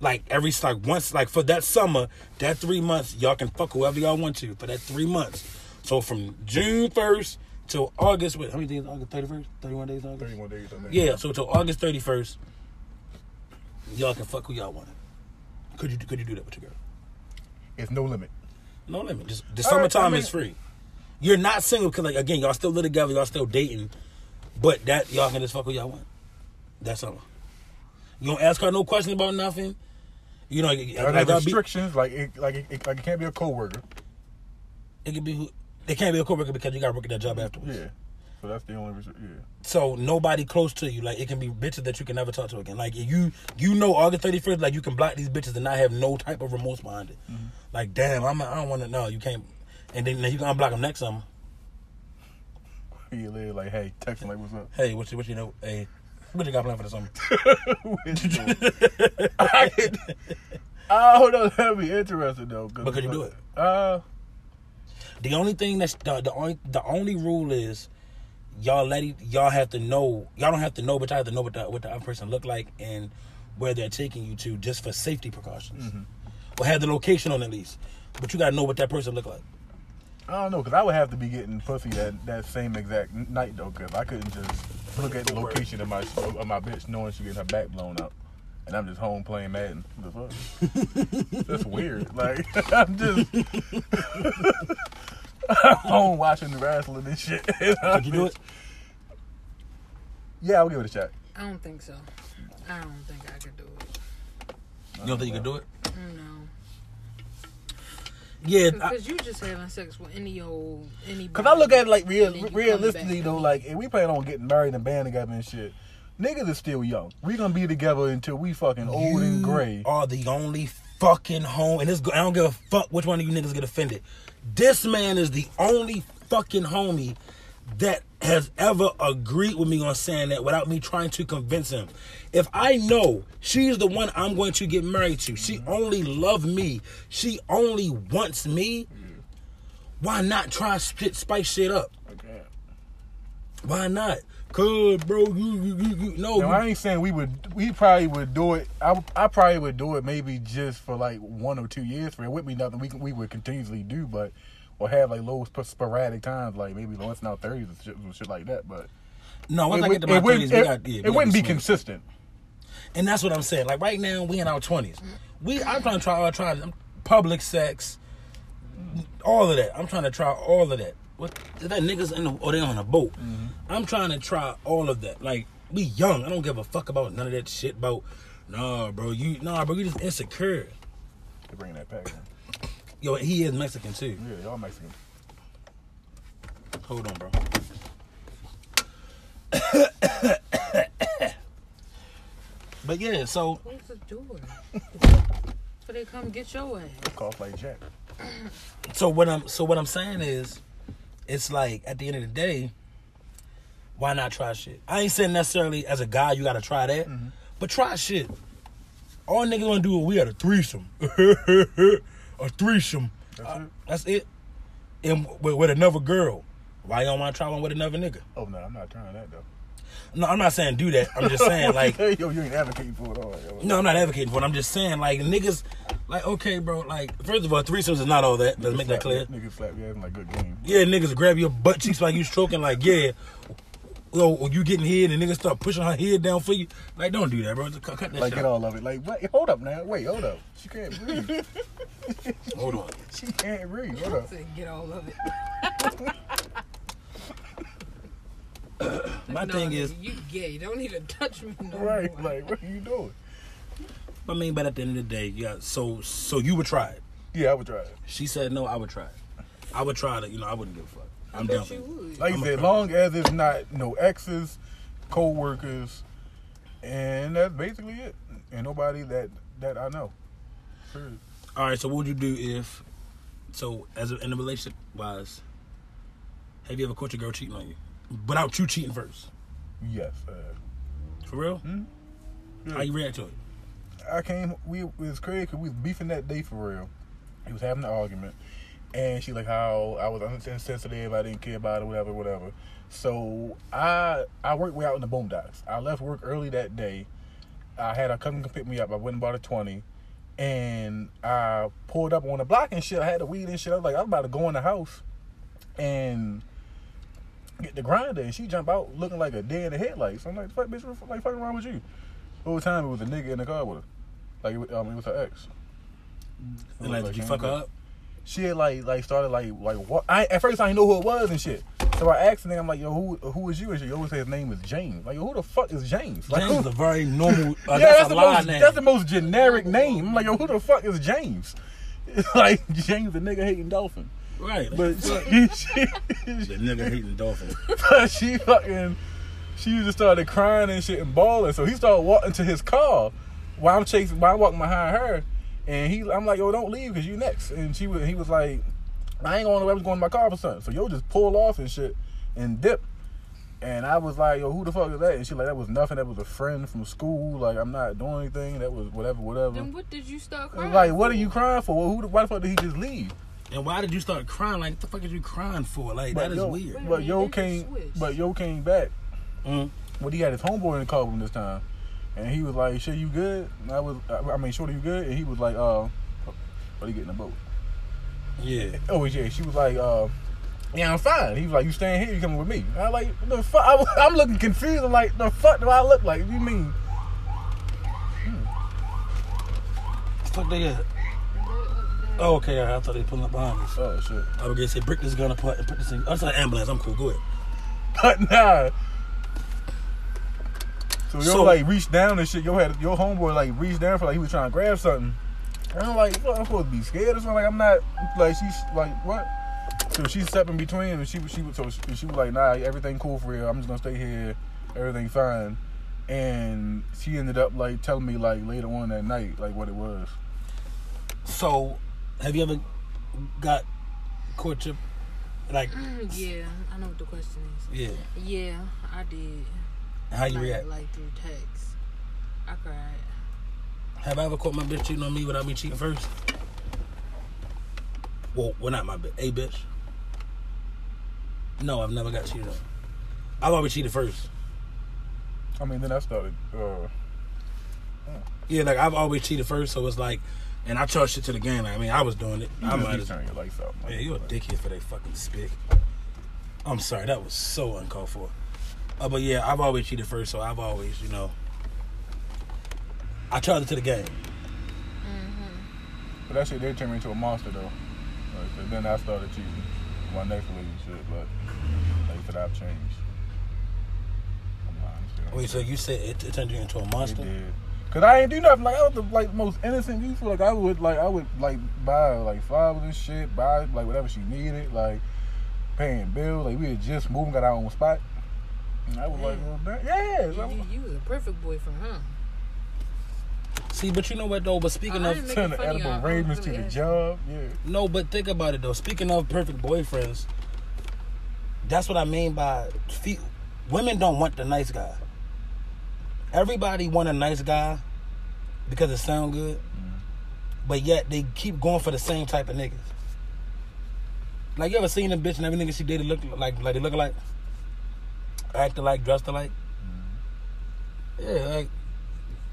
[0.00, 3.98] Like every like once like for that summer, that three months, y'all can fuck whoever
[3.98, 5.44] y'all want to for that three months.
[5.82, 7.38] So from June first
[7.68, 8.36] till August.
[8.36, 8.86] Wait, how many days?
[8.86, 10.04] August thirty first, thirty one days.
[10.04, 10.20] August.
[10.20, 10.66] 31 days.
[10.66, 10.88] I think.
[10.90, 12.38] Yeah, so till August thirty first,
[13.94, 14.88] y'all can fuck who y'all want.
[15.76, 16.78] Could you could you do that with your girl?
[17.76, 18.30] It's no limit.
[18.88, 19.26] No limit.
[19.28, 20.54] Just the All right, summertime I mean- is free.
[21.20, 23.90] You're not single because like again, y'all still live together, y'all still dating,
[24.60, 26.04] but that y'all can just fuck who y'all want.
[26.80, 27.20] That's all.
[28.20, 29.74] You don't ask her no questions about nothing.
[30.48, 31.94] You know, like, like I'll be, restrictions?
[31.94, 33.82] Like it, like it, it- like it can't be a coworker.
[35.04, 35.48] it could be who.
[35.88, 37.76] It can't be a coworker because you got to work at that job afterwards.
[37.78, 37.88] Yeah.
[38.40, 39.14] So that's the only reason.
[39.20, 39.44] Yeah.
[39.62, 42.50] So nobody close to you, like it can be bitches that you can never talk
[42.50, 42.76] to again.
[42.76, 45.76] Like you, you know, August thirty first, like you can block these bitches and not
[45.76, 47.18] have no type of remorse behind it.
[47.30, 47.46] Mm-hmm.
[47.72, 49.08] Like damn, I'm, I don't want to know.
[49.08, 49.42] You can't,
[49.92, 51.22] and then you can unblock them next summer.
[53.10, 54.68] You live like, hey, text him like, what's up?
[54.76, 55.54] Hey, what you, what you know?
[55.62, 55.88] Hey,
[56.34, 57.08] what you got planned for the summer?
[59.38, 59.98] I could-
[60.90, 62.68] oh no, that'd be interesting though.
[62.68, 63.34] But could you do it?
[63.56, 64.00] Uh,
[65.22, 67.88] The only thing that's the, the only the only rule is
[68.60, 71.26] y'all let it, y'all have to know y'all don't have to know, but y'all have
[71.26, 73.10] to know what the what the other person look like and
[73.56, 75.84] where they're taking you to just for safety precautions.
[75.84, 76.02] Mm-hmm.
[76.60, 77.78] Or have the location on at least,
[78.20, 79.42] but you gotta know what that person look like.
[80.28, 83.14] I don't know, cause I would have to be getting pussy that that same exact
[83.14, 86.88] night though, cause I couldn't just look at the location of my of my bitch
[86.88, 88.12] knowing she getting her back blown up,
[88.68, 89.84] and I'm just home playing Madden.
[89.98, 90.30] The fuck?
[91.46, 92.14] That's weird.
[92.14, 93.28] Like I'm just
[95.64, 97.46] I'm home watching the wrestling and shit.
[97.46, 98.36] Could you do it?
[100.42, 101.10] Yeah, I'll give it a shot.
[101.34, 101.94] I don't think so.
[102.68, 103.98] I don't think I could do it.
[105.00, 105.64] You don't think you could do it?
[105.96, 106.22] No.
[108.44, 111.28] Yeah, Because you just having sex with any old anybody.
[111.28, 113.74] Cause I look at it like real, And then you come realistically though, like if
[113.74, 115.72] we plan on getting married and band together and shit,
[116.20, 117.12] niggas is still young.
[117.22, 119.82] We gonna be together until we fucking old and you gray.
[119.84, 120.68] are the only
[121.00, 123.64] fucking home, and this I don't give a fuck which one of you niggas get
[123.64, 124.02] offended.
[124.54, 127.16] This man is the only fucking homie
[127.78, 131.86] that has ever agreed with me on saying that without me trying to convince him.
[132.32, 135.68] If I know she's the one I'm going to get married to, she mm-hmm.
[135.68, 138.88] only love me, she only wants me.
[140.00, 141.92] Why not try spit spice shit up?
[143.64, 144.18] Why not?
[144.52, 146.38] Cause bro, you you you, you no.
[146.38, 147.54] Now, I ain't saying we would.
[147.54, 148.68] We probably would do it.
[148.80, 152.14] I, I probably would do it maybe just for like one or two years.
[152.14, 154.32] For it would be nothing we can- we would continuously do, but
[154.78, 158.14] or have like little sporadic times, like maybe once in our thirties and shit, and
[158.14, 158.66] shit like that.
[158.66, 158.86] But
[159.50, 160.92] no, once it, I would, get to my it, wouldn't, thirties, we it, got yeah,
[160.94, 162.02] we it gotta wouldn't be consistent.
[162.94, 163.66] And that's what I'm saying.
[163.66, 164.96] Like right now, we in our twenties.
[165.42, 166.72] We I'm trying to try all try um,
[167.04, 167.98] public sex,
[169.24, 169.78] all of that.
[169.78, 170.94] I'm trying to try all of that.
[171.18, 173.12] What is that niggas in the or they on a boat?
[173.14, 173.46] Mm-hmm.
[173.68, 175.20] I'm trying to try all of that.
[175.20, 176.24] Like we young.
[176.24, 178.04] I don't give a fuck about none of that shit about
[178.48, 179.10] nah, bro.
[179.10, 179.74] You nah, bro.
[179.74, 180.68] You just insecure.
[181.48, 182.04] To bring that pack.
[182.06, 182.22] Man.
[183.00, 184.16] Yo, he is Mexican too.
[184.28, 184.90] Yeah, y'all Mexican.
[186.86, 187.30] Hold on, bro.
[192.86, 194.36] but yeah, so Close the door.
[195.84, 196.84] so they come get your ass.
[197.16, 197.78] Cough like Jack.
[198.92, 200.60] so what I'm so what I'm saying is,
[201.28, 202.72] it's like at the end of the day,
[203.96, 204.80] why not try shit?
[204.88, 207.06] I ain't saying necessarily as a guy you gotta try that,
[207.58, 208.28] but try shit.
[209.26, 213.10] All niggas gonna do is we had a threesome, a threesome.
[213.36, 213.70] That's Uh, it.
[213.86, 214.26] That's it.
[215.04, 216.44] And with, with another girl.
[216.84, 218.20] Why you don't want to try one with another nigga?
[218.36, 219.44] Oh no, I'm not trying that though.
[220.14, 221.08] No, I'm not saying do that.
[221.16, 223.32] I'm just saying like yo, you ain't advocating for it all.
[223.32, 223.58] Yo.
[223.62, 224.44] No, I'm not advocating for it.
[224.44, 225.62] I'm just saying, like, niggas,
[226.06, 228.60] like, okay, bro, like, first of all, threesomes is not all that.
[228.60, 229.26] Let's make that clear.
[229.26, 230.56] Niggas slap you acting like good game.
[230.64, 233.12] Yeah, niggas grab your butt cheeks like you stroking, like, yeah.
[234.14, 236.66] Yo, or you getting head and niggas start pushing her head down for you.
[236.96, 237.68] Like, don't do that, bro.
[237.68, 238.82] Just cut, cut that Like shit get all of it.
[238.82, 239.84] Like wait, hold up now.
[239.84, 240.38] Wait, hold up.
[240.56, 241.46] She can't breathe.
[242.56, 242.88] Hold on.
[243.14, 243.98] she can't breathe.
[243.98, 244.30] Hold up.
[244.56, 246.14] Get all of it.
[249.28, 250.58] My No, thing is, you gay.
[250.58, 252.32] Don't even touch me no Right, more.
[252.32, 253.12] like what are you doing?
[254.28, 256.88] I mean, but at the end of the day, yeah, so, so you would try
[256.88, 257.02] it.
[257.34, 257.96] Yeah, I would try it.
[258.06, 259.44] She said no, I would try it.
[259.74, 261.08] I would try it, you know, I wouldn't give a fuck.
[261.34, 262.18] I I'm down bet you would.
[262.18, 264.58] Like I'm you said, long as it's not no exes,
[265.10, 266.02] co-workers,
[266.82, 268.14] and that's basically it.
[268.52, 269.28] And nobody that
[269.60, 270.12] that I know.
[270.92, 271.18] Period.
[271.56, 272.82] All right, so what would you do if,
[273.52, 275.40] so, as a, in a relationship wise,
[276.68, 277.74] have you ever caught your girl cheating on you?
[278.26, 279.28] Without you cheating first?
[279.90, 280.12] Yes.
[280.28, 280.32] Uh,
[281.26, 281.58] For real?
[281.58, 281.82] Hmm?
[282.70, 283.32] How you react to it?
[284.10, 284.54] I came.
[284.66, 286.88] We it was crazy because we was beefing that day for real.
[287.46, 288.34] He was having an argument,
[288.94, 291.12] and she like how I was insensitive.
[291.12, 292.52] I didn't care about it, whatever, whatever.
[292.88, 295.62] So I I worked way out in the boondocks.
[295.68, 297.06] I left work early that day.
[297.78, 298.90] I had a cousin come pick me up.
[298.90, 299.82] I went and bought a twenty,
[300.38, 302.98] and I pulled up on the block and shit.
[303.00, 303.72] I had the weed and shit.
[303.72, 305.02] I was like, I was about to go in the house,
[305.78, 306.42] and
[307.62, 310.26] get the grinder, and she jump out looking like a deer in the headlights.
[310.26, 311.80] I'm like, fuck, bitch, what like fucking wrong with you?
[312.44, 313.84] The whole time it was a nigga in the car with her.
[314.42, 315.48] Like it, was- um, it was her ex.
[316.80, 317.70] And like, did you fuck her up?
[318.24, 320.04] She had like like started like like what?
[320.08, 321.64] I at first I didn't know who it was and shit.
[321.98, 323.70] So I asked the nigga, I'm like, yo, who who is you?
[323.72, 325.04] And she always say his name is James.
[325.06, 326.30] Like, yo, who the fuck is James?
[326.30, 327.56] Like, James who- is a very normal.
[327.68, 328.60] Uh, yeah, that's, that's, a the lie most name.
[328.60, 330.08] that's the most generic name.
[330.08, 331.56] I'm like, yo, who the fuck is James?
[332.06, 334.10] It's like James the nigga hating dolphin.
[334.38, 334.68] Right.
[334.74, 335.84] But she, she,
[336.26, 337.54] the nigga hating dolphin.
[337.90, 338.96] but she fucking,
[339.56, 341.52] she just started crying and shit and bawling.
[341.52, 343.10] So he started walking to his car
[343.58, 345.24] while I'm chasing, while I'm walking behind her.
[345.66, 347.50] And he, I'm like, yo, don't leave because you next.
[347.50, 348.62] And she was, he was like,
[349.24, 349.74] I ain't going nowhere.
[349.74, 350.62] I'm going to my car for something.
[350.62, 351.96] So yo just pull off and shit
[352.36, 352.82] and dip.
[353.60, 355.14] And I was like, yo, who the fuck is that?
[355.16, 355.96] And she like, that was nothing.
[355.96, 357.38] That was a friend from school.
[357.40, 358.60] Like, I'm not doing anything.
[358.60, 359.56] That was whatever, whatever.
[359.56, 360.68] Then what did you start I crying?
[360.70, 361.10] was like, what for?
[361.10, 361.76] are you crying for?
[361.76, 362.02] Well, who?
[362.02, 363.12] the- Why the fuck did he just leave?
[363.50, 364.60] And why did you start crying?
[364.60, 365.94] Like, what the fuck is you crying for?
[365.94, 366.74] Like, that is yo, weird.
[366.74, 368.90] Wait But yo came, but yo came back.
[369.46, 369.70] Mm.
[370.00, 371.62] But he had his homeboy in the car with him this time,
[372.16, 375.06] and he was like, "Shit, you good?" And I was, I mean, shorty, you good?
[375.06, 375.88] And he was like, "Uh,
[376.78, 377.32] what you getting in the boat?"
[378.42, 378.78] Yeah.
[378.88, 380.08] Oh yeah, she was like, uh,
[380.74, 382.14] "Yeah, I'm fine." He was like, "You staying here?
[382.14, 383.64] You coming with me?" I like the fuck.
[383.64, 384.84] I was, I'm looking confused.
[384.84, 386.72] I'm like, "The fuck do I look like?" You mean?
[390.32, 390.84] Fuck they at?
[392.20, 392.62] Oh, okay.
[392.62, 393.74] I thought they pulling up behind us.
[393.78, 394.24] Oh shit.
[394.40, 396.02] I was gonna say, break this gun apart and put this in.
[396.08, 396.68] It's an ambulance.
[396.68, 396.94] I'm cool.
[396.94, 397.20] Go ahead.
[398.02, 398.70] But nah.
[401.10, 402.44] So yo So- like reached down and shit.
[402.44, 405.14] Yo had your homeboy like reached down for like he was trying to grab something.
[405.74, 407.34] And I'm like, I'm supposed to be scared or something?
[407.34, 407.78] Like I'm not.
[408.18, 409.26] Like she's like what?
[409.90, 412.32] So she stepped in between and she was she was so she, she was like,
[412.32, 413.48] nah, everything cool for real.
[413.48, 414.36] I'm just gonna stay here.
[414.76, 415.56] Everything fine.
[416.08, 419.74] And she ended up like telling me like later on that night like what it
[419.74, 420.08] was.
[421.24, 421.78] So,
[422.20, 422.60] have you ever
[423.40, 423.64] got
[424.36, 424.76] courtship?
[425.50, 425.70] Like,
[426.12, 427.40] yeah, I know what the question
[427.72, 427.78] is.
[427.80, 427.90] yeah.
[428.22, 428.60] Yeah,
[428.94, 429.44] I did.
[430.10, 430.66] How you like, react?
[430.68, 431.64] Like through text.
[432.46, 432.94] I cried.
[434.02, 436.06] Have I ever caught my bitch cheating on me without me cheating first?
[438.34, 439.12] Well, well, not my bitch.
[439.18, 439.56] A bitch.
[441.62, 442.54] No, I've never got cheated on.
[443.42, 444.28] I've always cheated first.
[445.60, 446.34] I mean then I started.
[446.54, 446.88] Uh,
[448.48, 450.20] Yeah, like I've always cheated first, so it's like,
[450.66, 451.64] and I charge shit to the game.
[451.66, 452.50] I mean, I was doing it.
[452.60, 453.74] you I just might need as to turn your lights off.
[453.88, 455.50] Yeah, you a dickhead for that fucking spit.
[456.66, 458.28] I'm sorry, that was so uncalled for.
[459.00, 461.30] Uh, but yeah, I've always cheated first, so I've always, you know,
[463.30, 464.04] I charged it to the game.
[466.26, 467.60] But that shit did turn me into a monster though.
[467.62, 467.70] Like,
[468.56, 469.46] so then I started cheating.
[470.14, 471.26] My next relationship, but
[472.08, 472.94] like I said, I've changed.
[474.66, 475.36] I'm lying.
[475.36, 477.24] Wait, so you said it, it turned you into a It monster?
[477.24, 477.52] did.
[477.90, 478.64] Cause I ain't do nothing.
[478.64, 480.28] Like I was the like most innocent youthful.
[480.28, 483.86] Like I would like I would like buy her, like flowers and shit, buy like
[483.86, 485.00] whatever she needed, like
[485.78, 486.44] paying bills.
[486.46, 488.00] Like we had just moved, got our own spot.
[488.88, 490.32] And I was like, well, yeah.
[490.32, 491.98] so You, you was a perfect boyfriend, huh?
[493.72, 494.60] See, but you know what though?
[494.60, 496.06] But speaking I of ain't Turn the making fun of edible y'all.
[496.06, 496.74] arrangements to the ask.
[496.74, 497.18] job.
[497.28, 497.38] Yeah.
[497.64, 498.72] no, but think about it though.
[498.74, 500.26] Speaking of perfect boyfriends,
[501.68, 503.18] that's what I mean by fe-
[503.70, 504.94] women don't want the nice guy.
[506.32, 507.78] Everybody want a nice guy
[508.68, 509.58] because it sound good,
[510.66, 512.72] but yet they keep going for the same type of niggas.
[514.58, 516.80] Like you ever seen a bitch and every nigga she dated look like like they
[516.80, 517.14] look alike,
[518.54, 519.52] acting like, dressed alike.
[521.18, 521.68] Yeah, like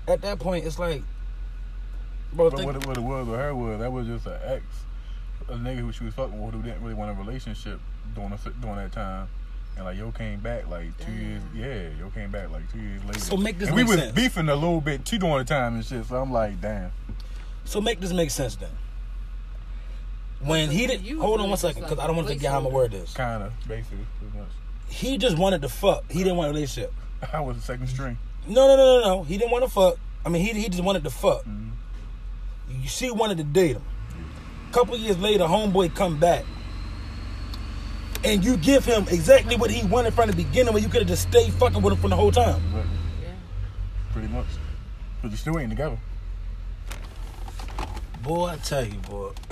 [0.08, 1.04] at that point it's like,
[2.34, 4.40] bro, But think, what it, what it was with her was that was just an
[4.44, 4.64] ex,
[5.50, 7.80] a nigga who she was fucking with who didn't really want a relationship
[8.14, 9.28] during the, during that time.
[9.78, 13.04] And like yo came back like two years, yeah, yo came back like two years
[13.06, 13.20] later.
[13.20, 14.14] So make this and we was sense.
[14.14, 16.06] beefing a little bit too during the time and shit.
[16.06, 16.92] So I'm like, damn.
[17.66, 18.70] So make this make sense then.
[20.42, 22.52] When he did, You hold on one second, because like I don't want to forget
[22.52, 23.14] how my word is.
[23.14, 24.48] Kind of, basically, pretty much.
[24.88, 26.10] He just wanted to fuck.
[26.12, 26.94] He didn't want a relationship.
[27.34, 28.18] I was the second string.
[28.48, 29.24] No, no, no, no, no.
[29.24, 29.98] He didn't want to fuck.
[30.26, 31.44] I mean, he he just wanted to fuck.
[31.46, 31.72] Mhm.
[32.70, 33.84] You She wanted to date him.
[34.72, 36.44] Couple years later, homeboy come back,
[38.26, 41.08] and you give him exactly what he wanted from the beginning, when you could have
[41.08, 42.62] just stayed fucking with him from the whole time.
[42.74, 42.86] But
[43.22, 43.30] Yeah.
[44.12, 44.48] pretty much.
[45.22, 45.98] But you still ain't together.
[48.24, 49.32] Boy, I tell you, boy,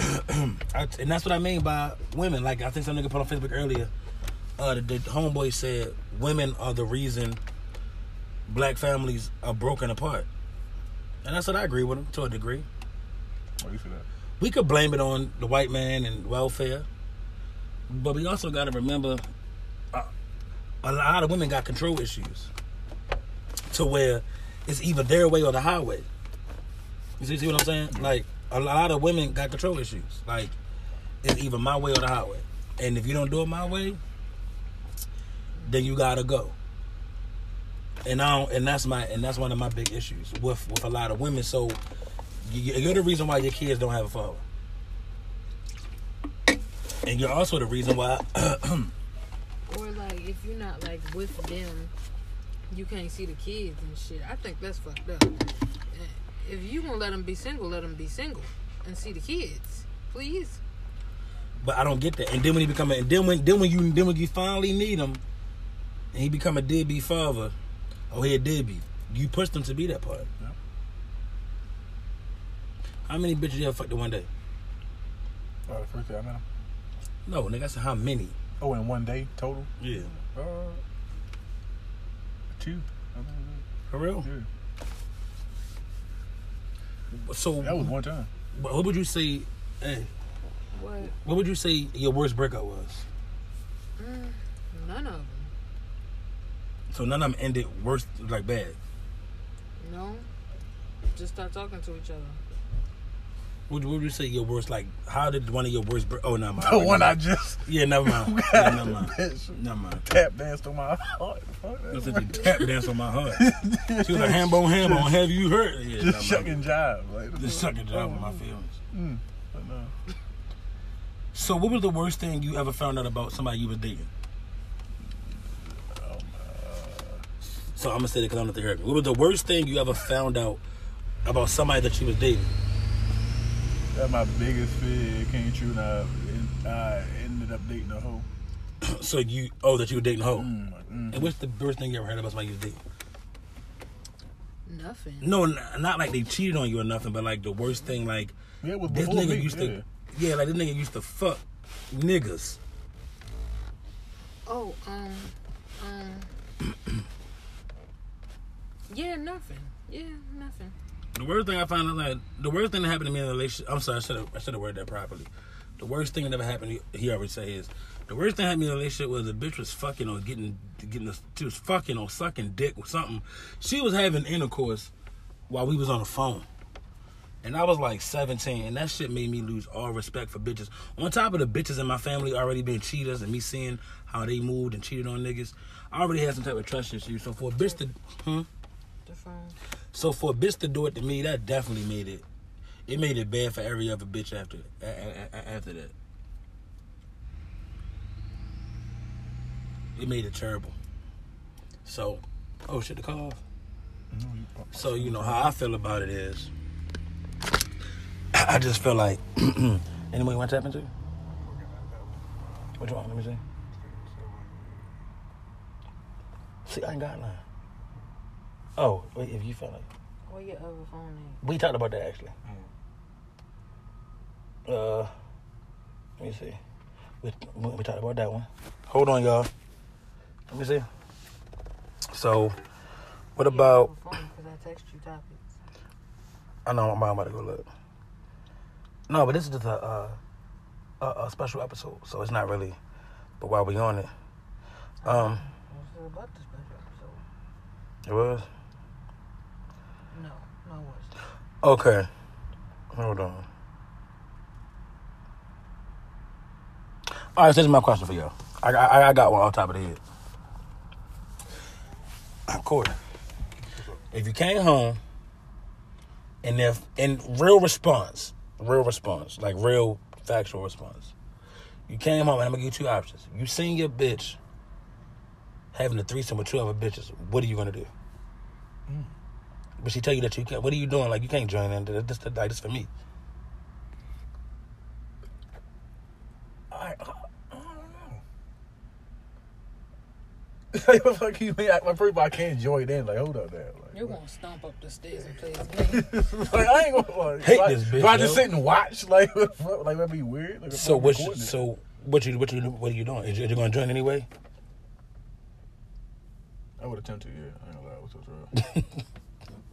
[0.74, 2.44] I, and that's what I mean by women.
[2.44, 3.88] Like I think some nigga put on Facebook earlier.
[4.58, 7.36] Uh, the, the homeboy said women are the reason
[8.50, 10.26] black families are broken apart,
[11.24, 12.64] and that's what I agree with him to a degree.
[13.62, 14.02] What you say that?
[14.40, 16.84] We could blame it on the white man and welfare,
[17.90, 19.18] but we also got to remember
[19.94, 20.04] uh,
[20.84, 22.48] a lot of women got control issues
[23.74, 24.22] to where
[24.68, 26.02] it's either their way or the highway.
[27.20, 27.90] You see, see what I'm saying?
[28.02, 30.22] Like a lot of women got control issues.
[30.28, 30.50] Like
[31.24, 32.40] it's either my way or the highway,
[32.80, 33.96] and if you don't do it my way,
[35.70, 36.52] then you gotta go.
[38.06, 40.84] And I don't, and that's my and that's one of my big issues with with
[40.84, 41.44] a lot of women.
[41.44, 41.70] So
[42.52, 44.38] you- you're the reason why your kids don't have a father,
[47.08, 48.20] and you're also the reason why.
[49.80, 51.90] Or like if you're not like with them,
[52.76, 54.22] you can't see the kids and shit.
[54.30, 55.24] I think that's fucked up.
[56.48, 58.44] If you gonna let them be single, let them be single
[58.86, 60.60] and see the kids, please.
[61.66, 62.32] But I don't get that.
[62.34, 64.28] And then when he become a, and then when then when you then when you
[64.28, 65.14] finally need him,
[66.14, 67.52] and he become a deadbeat father,
[68.12, 68.82] oh he a deadbeat.
[69.14, 70.26] You pushed him to be that part.
[70.40, 70.50] Yeah.
[73.08, 74.26] How many bitches you ever fucked in one day?
[75.70, 76.42] Oh, the first day I met him.
[77.28, 77.64] No, nigga.
[77.64, 78.28] I said how many?
[78.62, 79.66] Oh, in one day total?
[79.82, 80.02] Yeah.
[80.38, 80.42] Uh,
[82.60, 82.80] two.
[83.16, 83.28] I mean,
[83.92, 84.24] For real?
[84.28, 84.42] yeah.
[87.34, 88.28] So That was one time.
[88.62, 89.42] what would you say?
[89.82, 90.06] Hey,
[90.82, 90.94] What?
[91.26, 93.06] what would you say your worst breakup was?
[94.02, 94.28] Mm,
[94.88, 95.26] none of them.
[96.94, 98.74] So none of them ended worse, like bad.
[99.92, 100.16] No.
[101.18, 102.22] Just start talking to each other.
[103.74, 104.70] What would you say your worst?
[104.70, 106.08] Like, how did one of your worst?
[106.08, 106.68] Bre- oh, never mind.
[106.72, 108.42] The one I just Yeah, never mind.
[108.54, 109.08] Yeah, never mind.
[109.10, 110.02] bitch Never mind.
[110.06, 111.42] tap danced on my heart.
[111.62, 111.94] Fuck that.
[111.94, 113.34] That's a tap dance on my heart.
[114.06, 115.10] She was like, ham bone, ham bone.
[115.12, 115.84] Have you heard?
[115.86, 116.24] Yeah, Just mind.
[116.24, 117.12] shucking jive.
[117.14, 118.74] Like, Just sucking job on my feelings.
[118.96, 119.18] Mm,
[119.54, 119.84] but no.
[121.34, 124.08] So, what was the worst thing you ever found out about somebody you was dating?
[125.98, 126.18] Um,
[127.76, 128.86] So I'm gonna say that because I'm not know if they heard me.
[128.86, 130.60] What was the worst thing you ever found out
[131.26, 132.46] about somebody that you was dating?
[133.96, 135.22] That's my biggest fear.
[135.22, 135.70] It came true.
[135.72, 138.22] And I, and I ended up dating a hoe.
[139.02, 140.40] So you, oh, that you were dating a hoe.
[140.40, 141.14] Mm, like, mm.
[141.14, 142.80] And what's the worst thing you ever heard about somebody you was dating?
[144.70, 145.18] Nothing.
[145.22, 148.06] No, n- not like they cheated on you or nothing, but like the worst thing,
[148.06, 148.34] like
[148.64, 149.36] Yeah, it was this nigga me.
[149.38, 149.68] used yeah.
[149.68, 149.84] to,
[150.18, 151.38] yeah, like this nigga used to fuck
[151.96, 152.58] niggas.
[154.48, 155.12] Oh, um,
[156.60, 156.74] um.
[158.96, 159.60] yeah, nothing.
[159.90, 160.02] Yeah,
[160.38, 160.72] nothing.
[161.16, 163.26] The worst thing I found out, like the worst thing that happened to me in
[163.28, 163.72] a relationship.
[163.72, 165.26] I'm sorry, I should have I should have worded that properly.
[165.78, 167.70] The worst thing that ever happened, he, always say is
[168.08, 170.10] the worst thing that happened to me in a relationship was a bitch was fucking
[170.10, 173.22] or getting getting a, she was fucking or sucking dick or something.
[173.60, 174.92] She was having intercourse
[175.50, 176.44] while we was on the phone.
[177.46, 180.70] And I was like 17, and that shit made me lose all respect for bitches.
[180.98, 184.26] On top of the bitches in my family already being cheaters and me seeing how
[184.26, 185.54] they moved and cheated on niggas,
[185.92, 187.20] I already had some type of trust issue.
[187.20, 187.86] So for a bitch to,
[188.24, 188.42] hmm?
[189.06, 189.48] The phone.
[189.94, 192.24] So for a bitch to do it to me, that definitely made it.
[192.88, 194.58] It made it bad for every other bitch after
[195.32, 195.92] after that.
[200.02, 200.72] It made it terrible.
[201.86, 202.20] So,
[202.68, 203.32] oh shit, the call.
[204.72, 206.50] So you know how I feel about it is,
[208.34, 209.20] I just feel like.
[209.38, 210.80] Anybody want to tap into?
[210.80, 213.08] You want?
[213.08, 213.38] Let me see.
[216.66, 217.32] See, I ain't got none.
[218.78, 219.84] Oh, wait, if you feel like.
[220.32, 221.14] Where your other phone
[221.44, 221.48] is?
[221.48, 222.32] We talked about that actually.
[224.68, 225.06] Uh,
[226.20, 226.54] let me see.
[227.22, 228.46] We, we talked about that one.
[228.88, 229.46] Hold on, y'all.
[230.50, 230.82] Let me see.
[232.14, 232.52] So,
[233.36, 233.96] what about?
[234.04, 235.24] Because I text you topics.
[236.66, 237.66] I know I'm about to go look.
[239.10, 240.08] No, but this is just a, uh,
[241.02, 242.74] a a special episode, so it's not really.
[243.40, 244.06] But while we on it,
[245.06, 248.10] um, What's it about this special episode?
[248.10, 248.42] it was
[251.64, 252.08] Okay.
[252.96, 253.46] Hold on.
[257.36, 258.34] All right, so this is my question for y'all.
[258.62, 260.00] I, I, I got one off top of the head.
[262.64, 262.92] Corey,
[264.14, 264.98] if you came home
[266.44, 271.14] and if in real response, real response, like real factual response,
[271.90, 273.28] you came home and I'm gonna give you two options.
[273.36, 274.36] You seen your bitch
[275.74, 277.10] having a threesome with two other bitches.
[277.30, 277.88] What are you gonna do?
[278.92, 279.04] Mm.
[279.84, 280.64] But she tell you that you can't.
[280.64, 281.10] What are you doing?
[281.10, 281.86] Like you can't join in.
[281.86, 282.88] This, this, like this for me.
[286.72, 287.06] I, I
[287.52, 287.64] don't
[290.74, 290.82] know.
[290.88, 291.70] like, what the fuck you mean?
[291.72, 293.06] I, my first, I can't join it in.
[293.06, 293.72] Like, hold up there.
[293.76, 296.40] Like, You're going to stomp up the stairs and play this game.
[296.54, 298.64] like I ain't gonna like, Hate do I- this bitch, Do I just sit and
[298.64, 299.08] watch?
[299.08, 300.62] Like, what like that'd be weird.
[300.62, 301.18] Like, So what?
[301.20, 301.46] You, recording it.
[301.46, 303.24] so what you what you what are you doing?
[303.26, 304.26] Is you, are you gonna join anyway?
[306.82, 307.30] I would attempt to.
[307.30, 308.00] Yeah, I ain't gonna lie.
[308.02, 308.16] What's
[308.96, 309.04] up,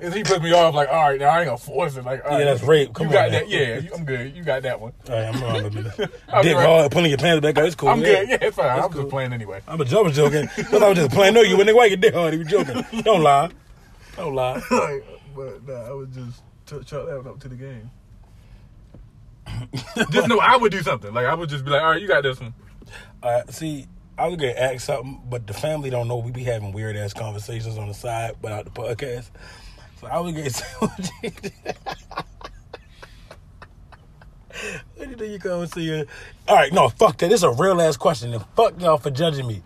[0.00, 2.04] If he put me off, like, all right, now I ain't gonna force it.
[2.04, 2.94] Like, all Yeah, right, that's rape.
[2.94, 3.48] Come you got on, that?
[3.48, 4.34] Yeah, you, I'm good.
[4.34, 4.92] You got that one.
[5.08, 5.70] All right, I'm wrong.
[5.72, 6.54] Dick good.
[6.56, 7.58] hard, pulling your pants back.
[7.58, 7.64] up.
[7.64, 7.90] It's cool.
[7.90, 8.24] I'm yeah.
[8.24, 8.28] good.
[8.30, 8.66] Yeah, it's fine.
[8.66, 9.02] That's I'm cool.
[9.02, 9.60] just playing anyway.
[9.68, 10.48] I'm a was joking.
[10.72, 11.34] I was just playing.
[11.34, 11.76] No, you wouldn't.
[11.76, 12.34] Why you dick hard?
[12.34, 12.84] You joking?
[13.02, 13.50] Don't lie.
[14.16, 14.62] Don't lie.
[14.70, 15.04] like,
[15.36, 17.90] but nah, I would just ch- chalk that one up to the game.
[20.10, 21.12] just know I would do something.
[21.12, 22.54] Like I would just be like, all right, you got this one.
[23.22, 23.86] All right, see,
[24.18, 27.12] I was gonna ask something, but the family don't know we be having weird ass
[27.14, 29.30] conversations on the side without the podcast.
[30.00, 31.30] So I was gonna what you
[34.96, 36.06] What do you think you come and see you?
[36.48, 37.28] All right, no, fuck that.
[37.28, 39.62] This is a real ass question, and fuck y'all for judging me.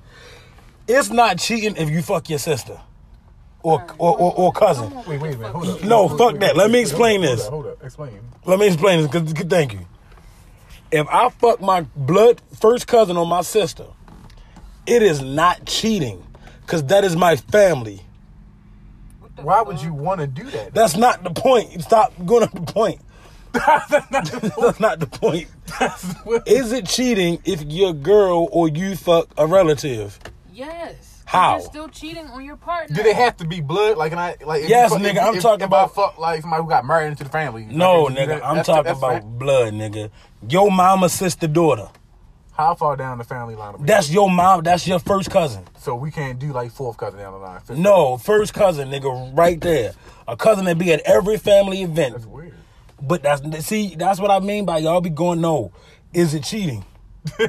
[0.88, 2.80] It's not cheating if you fuck your sister
[3.62, 4.92] or or, or, or cousin.
[5.06, 5.84] Wait, wait, wait, hold up.
[5.84, 6.40] No, fuck wait, that.
[6.40, 7.46] wait, Let me wait, explain hold this.
[7.46, 8.20] Up, hold up, explain.
[8.44, 9.10] Let me explain this.
[9.12, 9.86] Cause, 'cause thank you.
[10.90, 13.86] If I fuck my blood first cousin or my sister,
[14.86, 16.26] it is not cheating
[16.62, 18.02] because that is my family.
[19.34, 20.74] What the Why would you want to do that?
[20.74, 21.82] That's not the point.
[21.82, 23.00] Stop going up the point.
[23.52, 25.48] That's not the point.
[26.46, 30.18] Is it cheating if your girl or you fuck a relative?
[30.52, 31.22] Yes.
[31.26, 31.54] How?
[31.54, 32.94] You're still cheating on your partner.
[32.94, 33.96] Do they have to be blood?
[33.96, 34.64] Like, can I like?
[34.64, 36.62] If Yes, you fuck- nigga, if- I'm if- talking if about- I fuck like somebody
[36.62, 37.64] who got married into the family.
[37.70, 39.38] No, Like, nigga, that- I'm that's- talking that's about fine.
[39.38, 40.10] blood, nigga.
[40.48, 41.88] Your mama, sister, daughter.
[42.54, 43.74] How far down the family line.
[43.74, 43.78] Are?
[43.78, 44.62] That's your mom.
[44.62, 45.64] That's your first cousin.
[45.78, 47.60] so we can't do like fourth cousin down the line.
[47.60, 49.92] Fifth No, first cousin, nigga, right there.
[50.26, 52.14] A cousin that be at every family event.
[52.14, 52.54] That's weird.
[53.02, 55.40] But that's see, that's what I mean by y'all be going.
[55.40, 55.72] No,
[56.12, 56.84] is it cheating?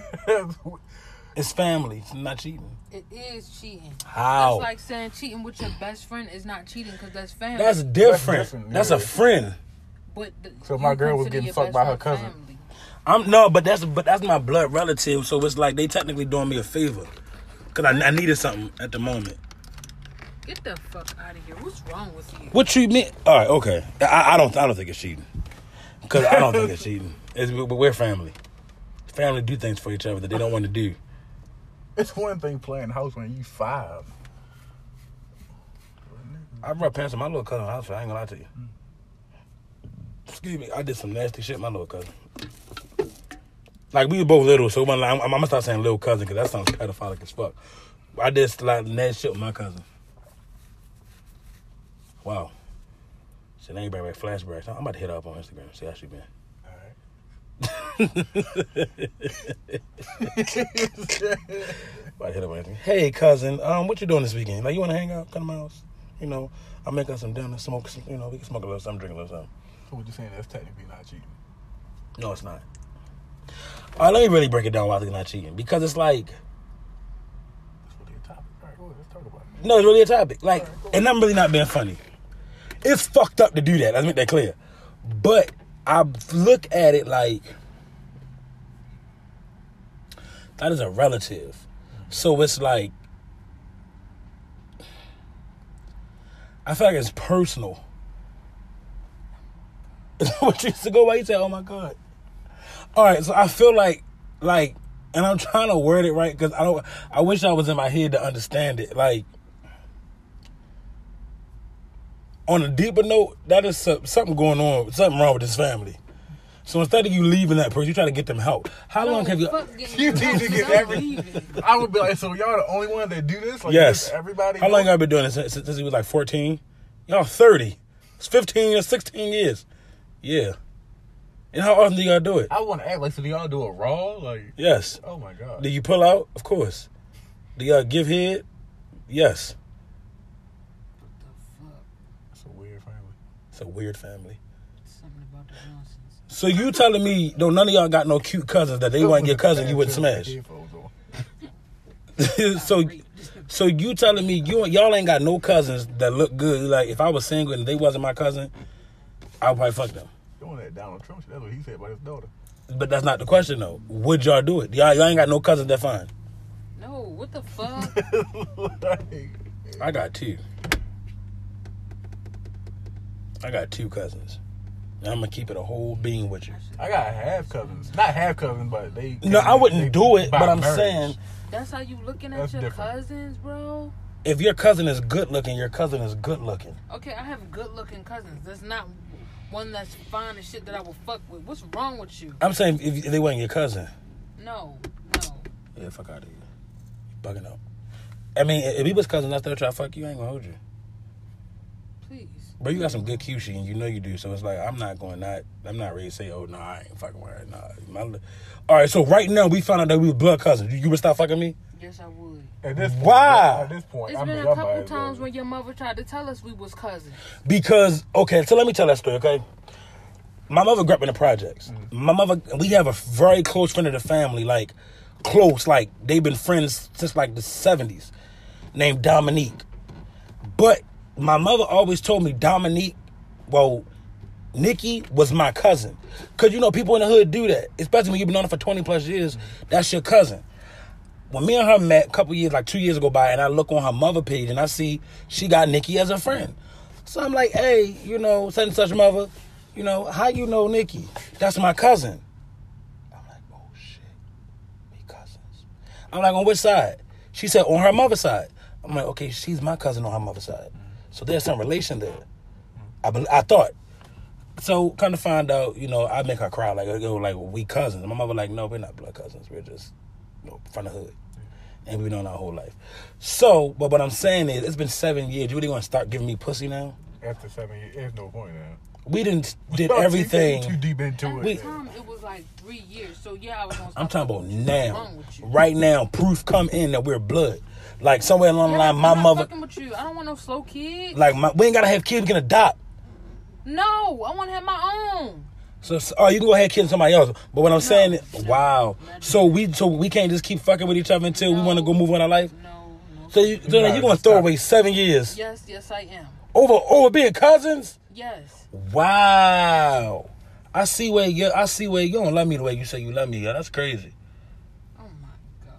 [1.36, 1.98] It's family.
[1.98, 2.64] It's not cheating.
[2.94, 3.92] It is cheating.
[4.06, 4.60] How?
[4.60, 7.58] That's like saying cheating with your best friend is not cheating because that's family.
[7.58, 8.44] That's different.
[8.44, 8.96] different, That's yeah.
[8.96, 9.54] a friend.
[10.16, 12.32] but the, So my girl was getting fucked by her cousin.
[12.32, 12.45] family.
[13.08, 15.26] I'm no, but that's but that's my blood relative.
[15.28, 17.06] So it's like they technically doing me a favor
[17.68, 19.38] because I, I needed something at the moment.
[20.46, 21.56] Get the fuck out of here.
[21.58, 22.50] What's wrong with you?
[22.52, 23.10] What you mean?
[23.26, 23.86] All right, okay.
[24.02, 25.26] I, I don't I don't think it's cheating
[26.02, 27.14] because I don't think it's cheating.
[27.38, 28.32] It's, we- we're family.
[29.08, 30.96] Family do things for each other that they don't want to do.
[31.98, 34.06] It's one thing playing house when you five.
[36.64, 37.90] I brought pants in my little cousin house.
[37.90, 38.46] I ain't gonna lie to you.
[38.58, 38.68] Mm.
[40.30, 40.70] Excuse me.
[40.74, 41.60] I did some nasty shit.
[41.60, 42.10] My little cousin.
[43.96, 46.36] Like we were both little, so when, I'm, I'm gonna start saying little cousin because
[46.36, 47.56] that sounds pedophilic as fuck.
[48.22, 49.82] I did like of shit with my cousin.
[52.26, 52.52] Wow.
[53.62, 54.68] Shit, ain't bring back flashbacks.
[54.68, 55.74] I'm about to hit up on Instagram.
[55.74, 56.22] See how she been.
[62.18, 62.76] About to hit up on Instagram.
[62.76, 64.66] Hey cousin, um, what you doing this weekend?
[64.66, 65.32] Like you want to hang out?
[65.32, 65.84] Come to my house.
[66.20, 66.52] You know,
[66.86, 68.04] I'll make us some dinner, smoke some.
[68.10, 69.50] You know, we can smoke a little something, drink a little something.
[69.90, 70.32] So what you saying?
[70.36, 71.24] That's technically not cheating.
[72.18, 72.62] No, it's not.
[73.98, 75.56] All right, let me really break it down while why it's not cheating.
[75.56, 78.44] Because it's like, That's really a topic.
[78.62, 78.98] All right, go ahead.
[78.98, 79.66] Let's talk about it.
[79.66, 80.44] no, it's really a topic.
[80.44, 81.98] Like, and I'm really not being funny.
[82.84, 83.94] It's fucked up to do that.
[83.94, 84.54] Let's make that clear.
[85.22, 85.52] But
[85.88, 87.42] I look at it like
[90.58, 91.66] that is a relative.
[92.10, 92.92] So it's like
[96.66, 97.84] I feel like it's personal.
[100.40, 101.04] what you used to go?
[101.06, 101.96] Why you say, "Oh my god"?
[102.96, 104.04] All right, so I feel like,
[104.42, 104.76] like,
[105.14, 106.86] and I'm trying to word it right because I don't.
[107.12, 108.96] I wish I was in my head to understand it.
[108.96, 109.26] Like,
[112.48, 115.98] on a deeper note, that is some- something going on, something wrong with this family.
[116.64, 118.70] So instead of you leaving that person, you try to get them help.
[118.88, 119.48] How long have you?
[119.50, 121.20] fuck getting You need to get I'm every-
[121.64, 123.64] I would be like, so y'all the only one that do this?
[123.64, 124.10] Like, Yes.
[124.10, 124.60] Everybody.
[124.60, 126.60] How long do y'all been doing this since, since he was like 14?
[127.08, 127.78] Y'all 30.
[128.18, 129.66] It's 15 or 16 years.
[130.24, 130.54] Yeah.
[131.56, 132.48] And how often do y'all do it?
[132.52, 134.16] I want to act like, so do y'all do it raw?
[134.18, 135.00] Like, Yes.
[135.06, 135.64] oh my god.
[135.64, 136.28] Do you pull out?
[136.36, 136.90] Of course.
[137.58, 138.44] Do y'all give head?
[139.08, 139.56] Yes.
[141.00, 141.26] What the
[141.66, 141.82] fuck?
[142.34, 143.00] It's a weird family.
[143.52, 144.38] It's a weird family.
[144.84, 145.98] Something about the Johnsons.
[146.28, 149.26] So you telling me, though none of y'all got no cute cousins that they want
[149.26, 150.30] your cousin, you wouldn't smash?
[152.62, 152.84] So,
[153.48, 156.62] so you telling me you y'all ain't got no cousins that look good?
[156.62, 158.52] Like if I was single and they wasn't my cousin,
[159.42, 160.08] I would probably fuck them.
[160.66, 161.30] Doing that Donald Trump shit.
[161.32, 162.28] That's what he said about his daughter.
[162.76, 163.82] But that's not the question though.
[163.88, 164.74] Would y'all do it?
[164.74, 166.08] Y'all, y'all ain't got no cousins that fine.
[166.82, 167.96] No, what the fuck?
[168.84, 169.30] like,
[169.82, 170.38] I got two.
[173.44, 174.40] I got two cousins.
[175.02, 176.56] And I'm gonna keep it a whole bean with you.
[176.80, 177.94] I got half cousins.
[177.96, 179.20] Not half cousins, but they.
[179.24, 180.76] No, I wouldn't they- do it, but I'm marriage.
[180.76, 181.16] saying
[181.52, 182.76] That's how you looking at your different.
[182.76, 183.92] cousins, bro?
[184.24, 186.76] if your cousin is good looking, your cousin is good looking.
[186.92, 188.44] Okay, I have good looking cousins.
[188.44, 188.88] That's not
[189.52, 191.44] one that's fine as shit that I will fuck with.
[191.44, 192.34] What's wrong with you?
[192.42, 193.88] I'm saying if, if they wasn't your cousin,
[194.44, 194.78] No,
[195.16, 195.36] no.
[195.80, 196.34] yeah, fuck out of here.
[196.34, 197.60] You bugging out.
[198.38, 200.06] I mean, if he was cousin, I still try to fuck you.
[200.06, 200.54] I ain't gonna hold you.
[202.08, 202.28] Please.
[202.60, 204.18] But you got some good cushy, and you know you do.
[204.18, 205.20] So it's like I'm not going.
[205.20, 207.46] Not I'm not ready to say, oh no, I ain't fucking with her.
[207.50, 207.70] Nah.
[207.88, 208.02] My,
[208.68, 208.90] all right.
[208.90, 210.74] So right now we found out that we were blood cousins.
[210.74, 211.56] You, you would stop fucking me?
[211.82, 212.35] Yes, I would.
[212.66, 213.60] At this point, Why?
[213.62, 215.72] At this point, It's I been mean, a I'm couple times but- when your mother
[215.74, 217.14] tried to tell us we was cousins.
[217.46, 219.18] Because okay, so let me tell that story.
[219.18, 219.42] Okay,
[220.50, 221.70] my mother grew up in the projects.
[221.70, 221.92] Mm.
[221.94, 224.74] My mother, we have a very close friend of the family, like
[225.24, 228.12] close, like they've been friends since like the seventies,
[228.74, 229.62] named Dominique.
[230.58, 230.82] But
[231.18, 232.96] my mother always told me Dominique,
[233.48, 233.86] well,
[234.56, 235.96] Nikki was my cousin.
[236.38, 238.50] Cause you know people in the hood do that, especially when you've been on it
[238.50, 239.36] for twenty plus years.
[239.38, 239.40] Mm.
[239.70, 240.44] That's your cousin.
[241.32, 243.48] When me and her met a couple years, like two years ago by, and I
[243.48, 246.56] look on her mother page and I see she got Nikki as a friend.
[247.06, 249.30] So I'm like, hey, you know, such and such mother,
[249.76, 251.08] you know, how you know Nikki?
[251.40, 252.22] That's my cousin.
[253.12, 254.02] I'm like, oh shit,
[254.92, 255.66] we cousins.
[256.14, 257.02] I'm like, on which side?
[257.32, 258.48] She said, on her mother's side.
[258.84, 260.70] I'm like, okay, she's my cousin on her mother's side.
[261.12, 262.16] So there's some relation there.
[263.04, 263.72] I, bel I thought.
[264.62, 267.66] So kind of find out, you know, I make her cry like, go like we
[267.66, 268.06] cousins.
[268.06, 269.50] My mother like, no, we're not blood cousins.
[269.50, 269.92] We're just,
[270.72, 271.14] from the hood,
[271.88, 272.76] and we've known our whole life.
[273.20, 275.52] So, but what I'm saying is, it's been seven years.
[275.52, 276.96] You really gonna start giving me pussy now?
[277.24, 278.78] After seven years, there's no point now.
[279.08, 280.64] We didn't did Bro, you everything.
[280.64, 281.58] Too deep into At it.
[281.58, 283.18] the time, it was like three years.
[283.18, 283.92] So yeah, I was gonna.
[283.96, 285.46] I'm talking about What's now, wrong with you?
[285.48, 286.06] right now.
[286.06, 287.60] Proof come in that we're blood.
[288.02, 289.96] Like somewhere along the Yeah, line, my I'm not mother, Fucking with you.
[289.96, 291.18] I don't want no slow kid.
[291.18, 292.24] like my, we ain't gotta have kids.
[292.24, 292.78] We can adopt.
[293.64, 293.82] no,
[294.24, 295.46] I want to have my own.
[295.86, 297.30] So, so- oh, you can go ahead and kill somebody else.
[297.54, 298.96] But what I'm saying is, no, wow.
[299.08, 301.78] not So we, so we can't just keep fucking with each other until we want
[301.78, 302.52] to go move on our life.
[302.64, 303.30] No, no.
[303.30, 306.26] So you, so gotta then gonna throw away seven years yes, yes, I am.
[306.56, 308.00] over over being cousins?
[308.16, 308.66] Yes.
[308.92, 310.28] Wow.
[310.74, 311.52] I see where you.
[311.56, 313.40] I see where you don't love me the way you say you love me.
[313.40, 314.12] Yeah, that's crazy.
[315.00, 315.28] Oh my
[315.68, 315.76] god.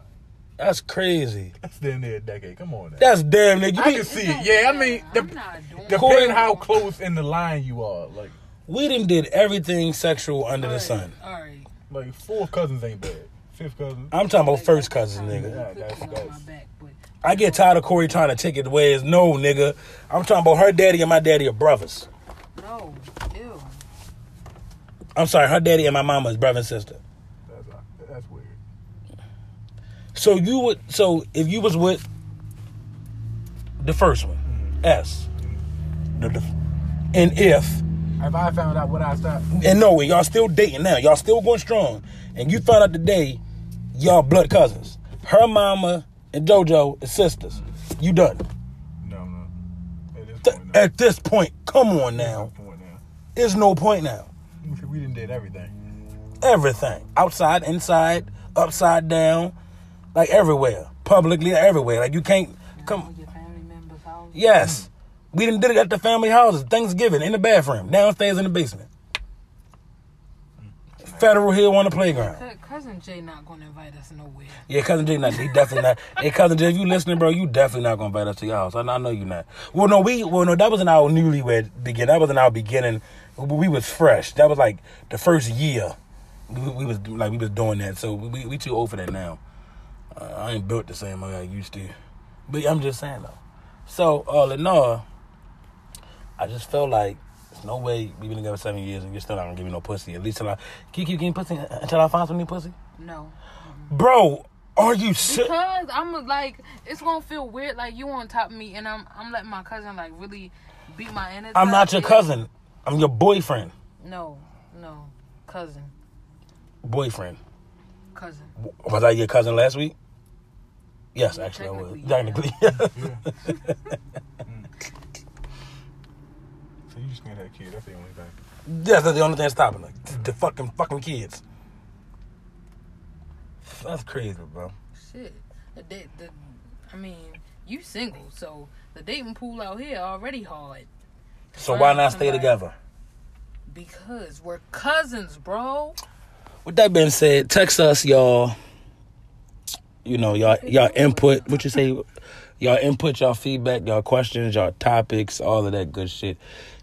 [0.57, 1.53] That's crazy.
[1.61, 2.57] That's damn near a decade.
[2.59, 2.99] Come on now.
[3.01, 3.75] That's damn nigga.
[3.75, 4.63] You I be- can see It it.
[4.63, 5.57] Yeah, I mean, I'm the, not
[5.89, 8.07] depending how close in the line you are.
[8.07, 8.31] Like,
[8.67, 11.12] we done did everything sexual under the Alright, sun.
[11.25, 11.61] All right.
[11.91, 13.17] like four cousins ain't bad.
[13.53, 14.09] Fifth cousin.
[14.12, 15.51] I'm talking about first cousins, Like, nigga.
[15.51, 16.91] Yeah, that's- cooking on that's- my back, but
[17.25, 19.75] I get tired of Corey trying to take it away as no, nigga.
[20.11, 22.09] I'm talking about her daddy and my daddy are brothers.
[22.62, 22.95] no.
[23.35, 23.61] Ew.
[25.17, 26.97] I'm sorry, her daddy and my mama is brother and sister.
[27.49, 27.64] That's
[28.11, 28.45] that's weird.
[30.14, 32.07] So you would, so if you was with
[33.83, 34.39] the first one,
[34.85, 36.21] S, mm-hmm.
[36.21, 36.55] the, the-
[37.14, 37.67] and if
[38.23, 41.17] If I found out what I stopped, and no, way, y'all still dating now, y'all
[41.17, 42.03] still going strong,
[42.35, 43.39] and you found out today,
[43.95, 44.99] y'all blood cousins.
[45.25, 47.61] Her mama and JoJo is sisters.
[48.01, 48.39] You done.
[49.09, 49.47] no, no.
[50.19, 50.81] At this point, no.
[50.81, 52.45] At this point, come on At now.
[52.47, 52.99] this point now.
[53.35, 54.27] There's no point now.
[54.89, 55.71] We- didn't did everything.
[56.43, 57.07] Everything.
[57.17, 59.53] Outside, inside, upside down,
[60.14, 60.87] like everywhere.
[61.05, 62.01] Publicly, everywhere.
[62.01, 62.57] Like you can't
[62.87, 63.14] come.
[63.19, 64.29] your family members' house.
[64.33, 64.91] Yes.
[65.37, 66.62] We done did it at the family houses.
[66.62, 67.91] Thanksgiving in the bathroom.
[67.91, 68.89] Downstairs in the basement.
[71.20, 72.59] Federal Hill on the playground.
[72.66, 74.47] Cousin Jay not gonna invite us nowhere.
[74.68, 75.99] Yeah, cousin Jay, not he definitely not.
[76.18, 78.57] Hey, cousin Jay, if you listening, bro, you definitely not gonna invite us to your
[78.57, 78.74] house.
[78.74, 79.47] I, I know you not.
[79.72, 82.09] Well, no, we, well, no, that was in our newlywed begin.
[82.09, 83.03] That was in our beginning.
[83.37, 84.32] We was fresh.
[84.32, 84.78] That was like
[85.11, 85.97] the first year.
[86.49, 87.99] We, we was like we was doing that.
[87.99, 89.39] So we we too old for that now.
[90.16, 91.89] Uh, I ain't built the same way I used to.
[92.49, 93.39] But I'm just saying though.
[93.87, 95.07] So all in all,
[96.39, 97.16] I just felt like
[97.51, 99.72] there's no way we've been together seven years and you're still not gonna give me
[99.72, 100.14] no pussy.
[100.14, 100.57] At least till I
[100.93, 102.72] can you keep getting pussy until I find some new pussy.
[102.99, 103.32] No.
[103.91, 104.45] Bro,
[104.76, 105.45] are you sick?
[105.47, 107.76] Because I'm like, it's gonna feel weird.
[107.76, 110.51] Like you on top of me, and I'm I'm letting my cousin like really
[110.97, 111.53] beat my energy.
[111.57, 112.49] I'm not your cousin.
[112.87, 113.70] I'm your boyfriend.
[114.05, 114.39] No,
[114.80, 115.07] no,
[115.47, 115.82] cousin,
[116.84, 117.39] Boyfriend.
[118.14, 118.45] cousin.
[118.84, 119.95] Was I your cousin last week?
[121.14, 121.99] Yes, actually I was.
[122.07, 123.16] Technically, Technically.
[124.39, 124.66] Mm.
[126.93, 127.75] So you just can't have kids.
[127.75, 128.85] That's the only thing.
[128.85, 129.93] yes, that's the only thing stopping her.
[130.25, 131.43] The fucking fucking kids.
[133.85, 134.73] That's crazy, bro.
[135.12, 135.35] Shit.
[135.75, 136.29] The date, the,
[136.93, 137.17] I mean,
[137.67, 140.87] you single, so the dating pool out here already hard.
[141.55, 142.39] So why Find not stay somebody.
[142.39, 142.75] together?
[143.75, 145.95] Because we're cousins, bro.
[146.64, 148.53] With that being said, text us y'all.
[150.05, 151.47] You know, y'all y'all input.
[151.49, 151.97] What you say?
[152.59, 156.39] Y'all input, y'all feedback, y'all questions, y'all topics, all of that good shit.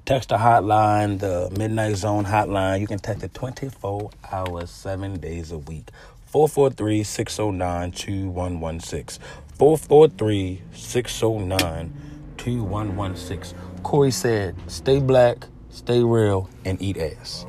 [0.06, 2.82] Text the hotline, the Midnight Zone hotline.
[2.82, 5.88] You can text it 24 hours, seven days a week.
[6.26, 9.24] 443 609 2116.
[9.58, 11.94] 443 609
[12.36, 13.58] 2116.
[13.84, 17.46] Corey said, stay black, stay real, and eat ass.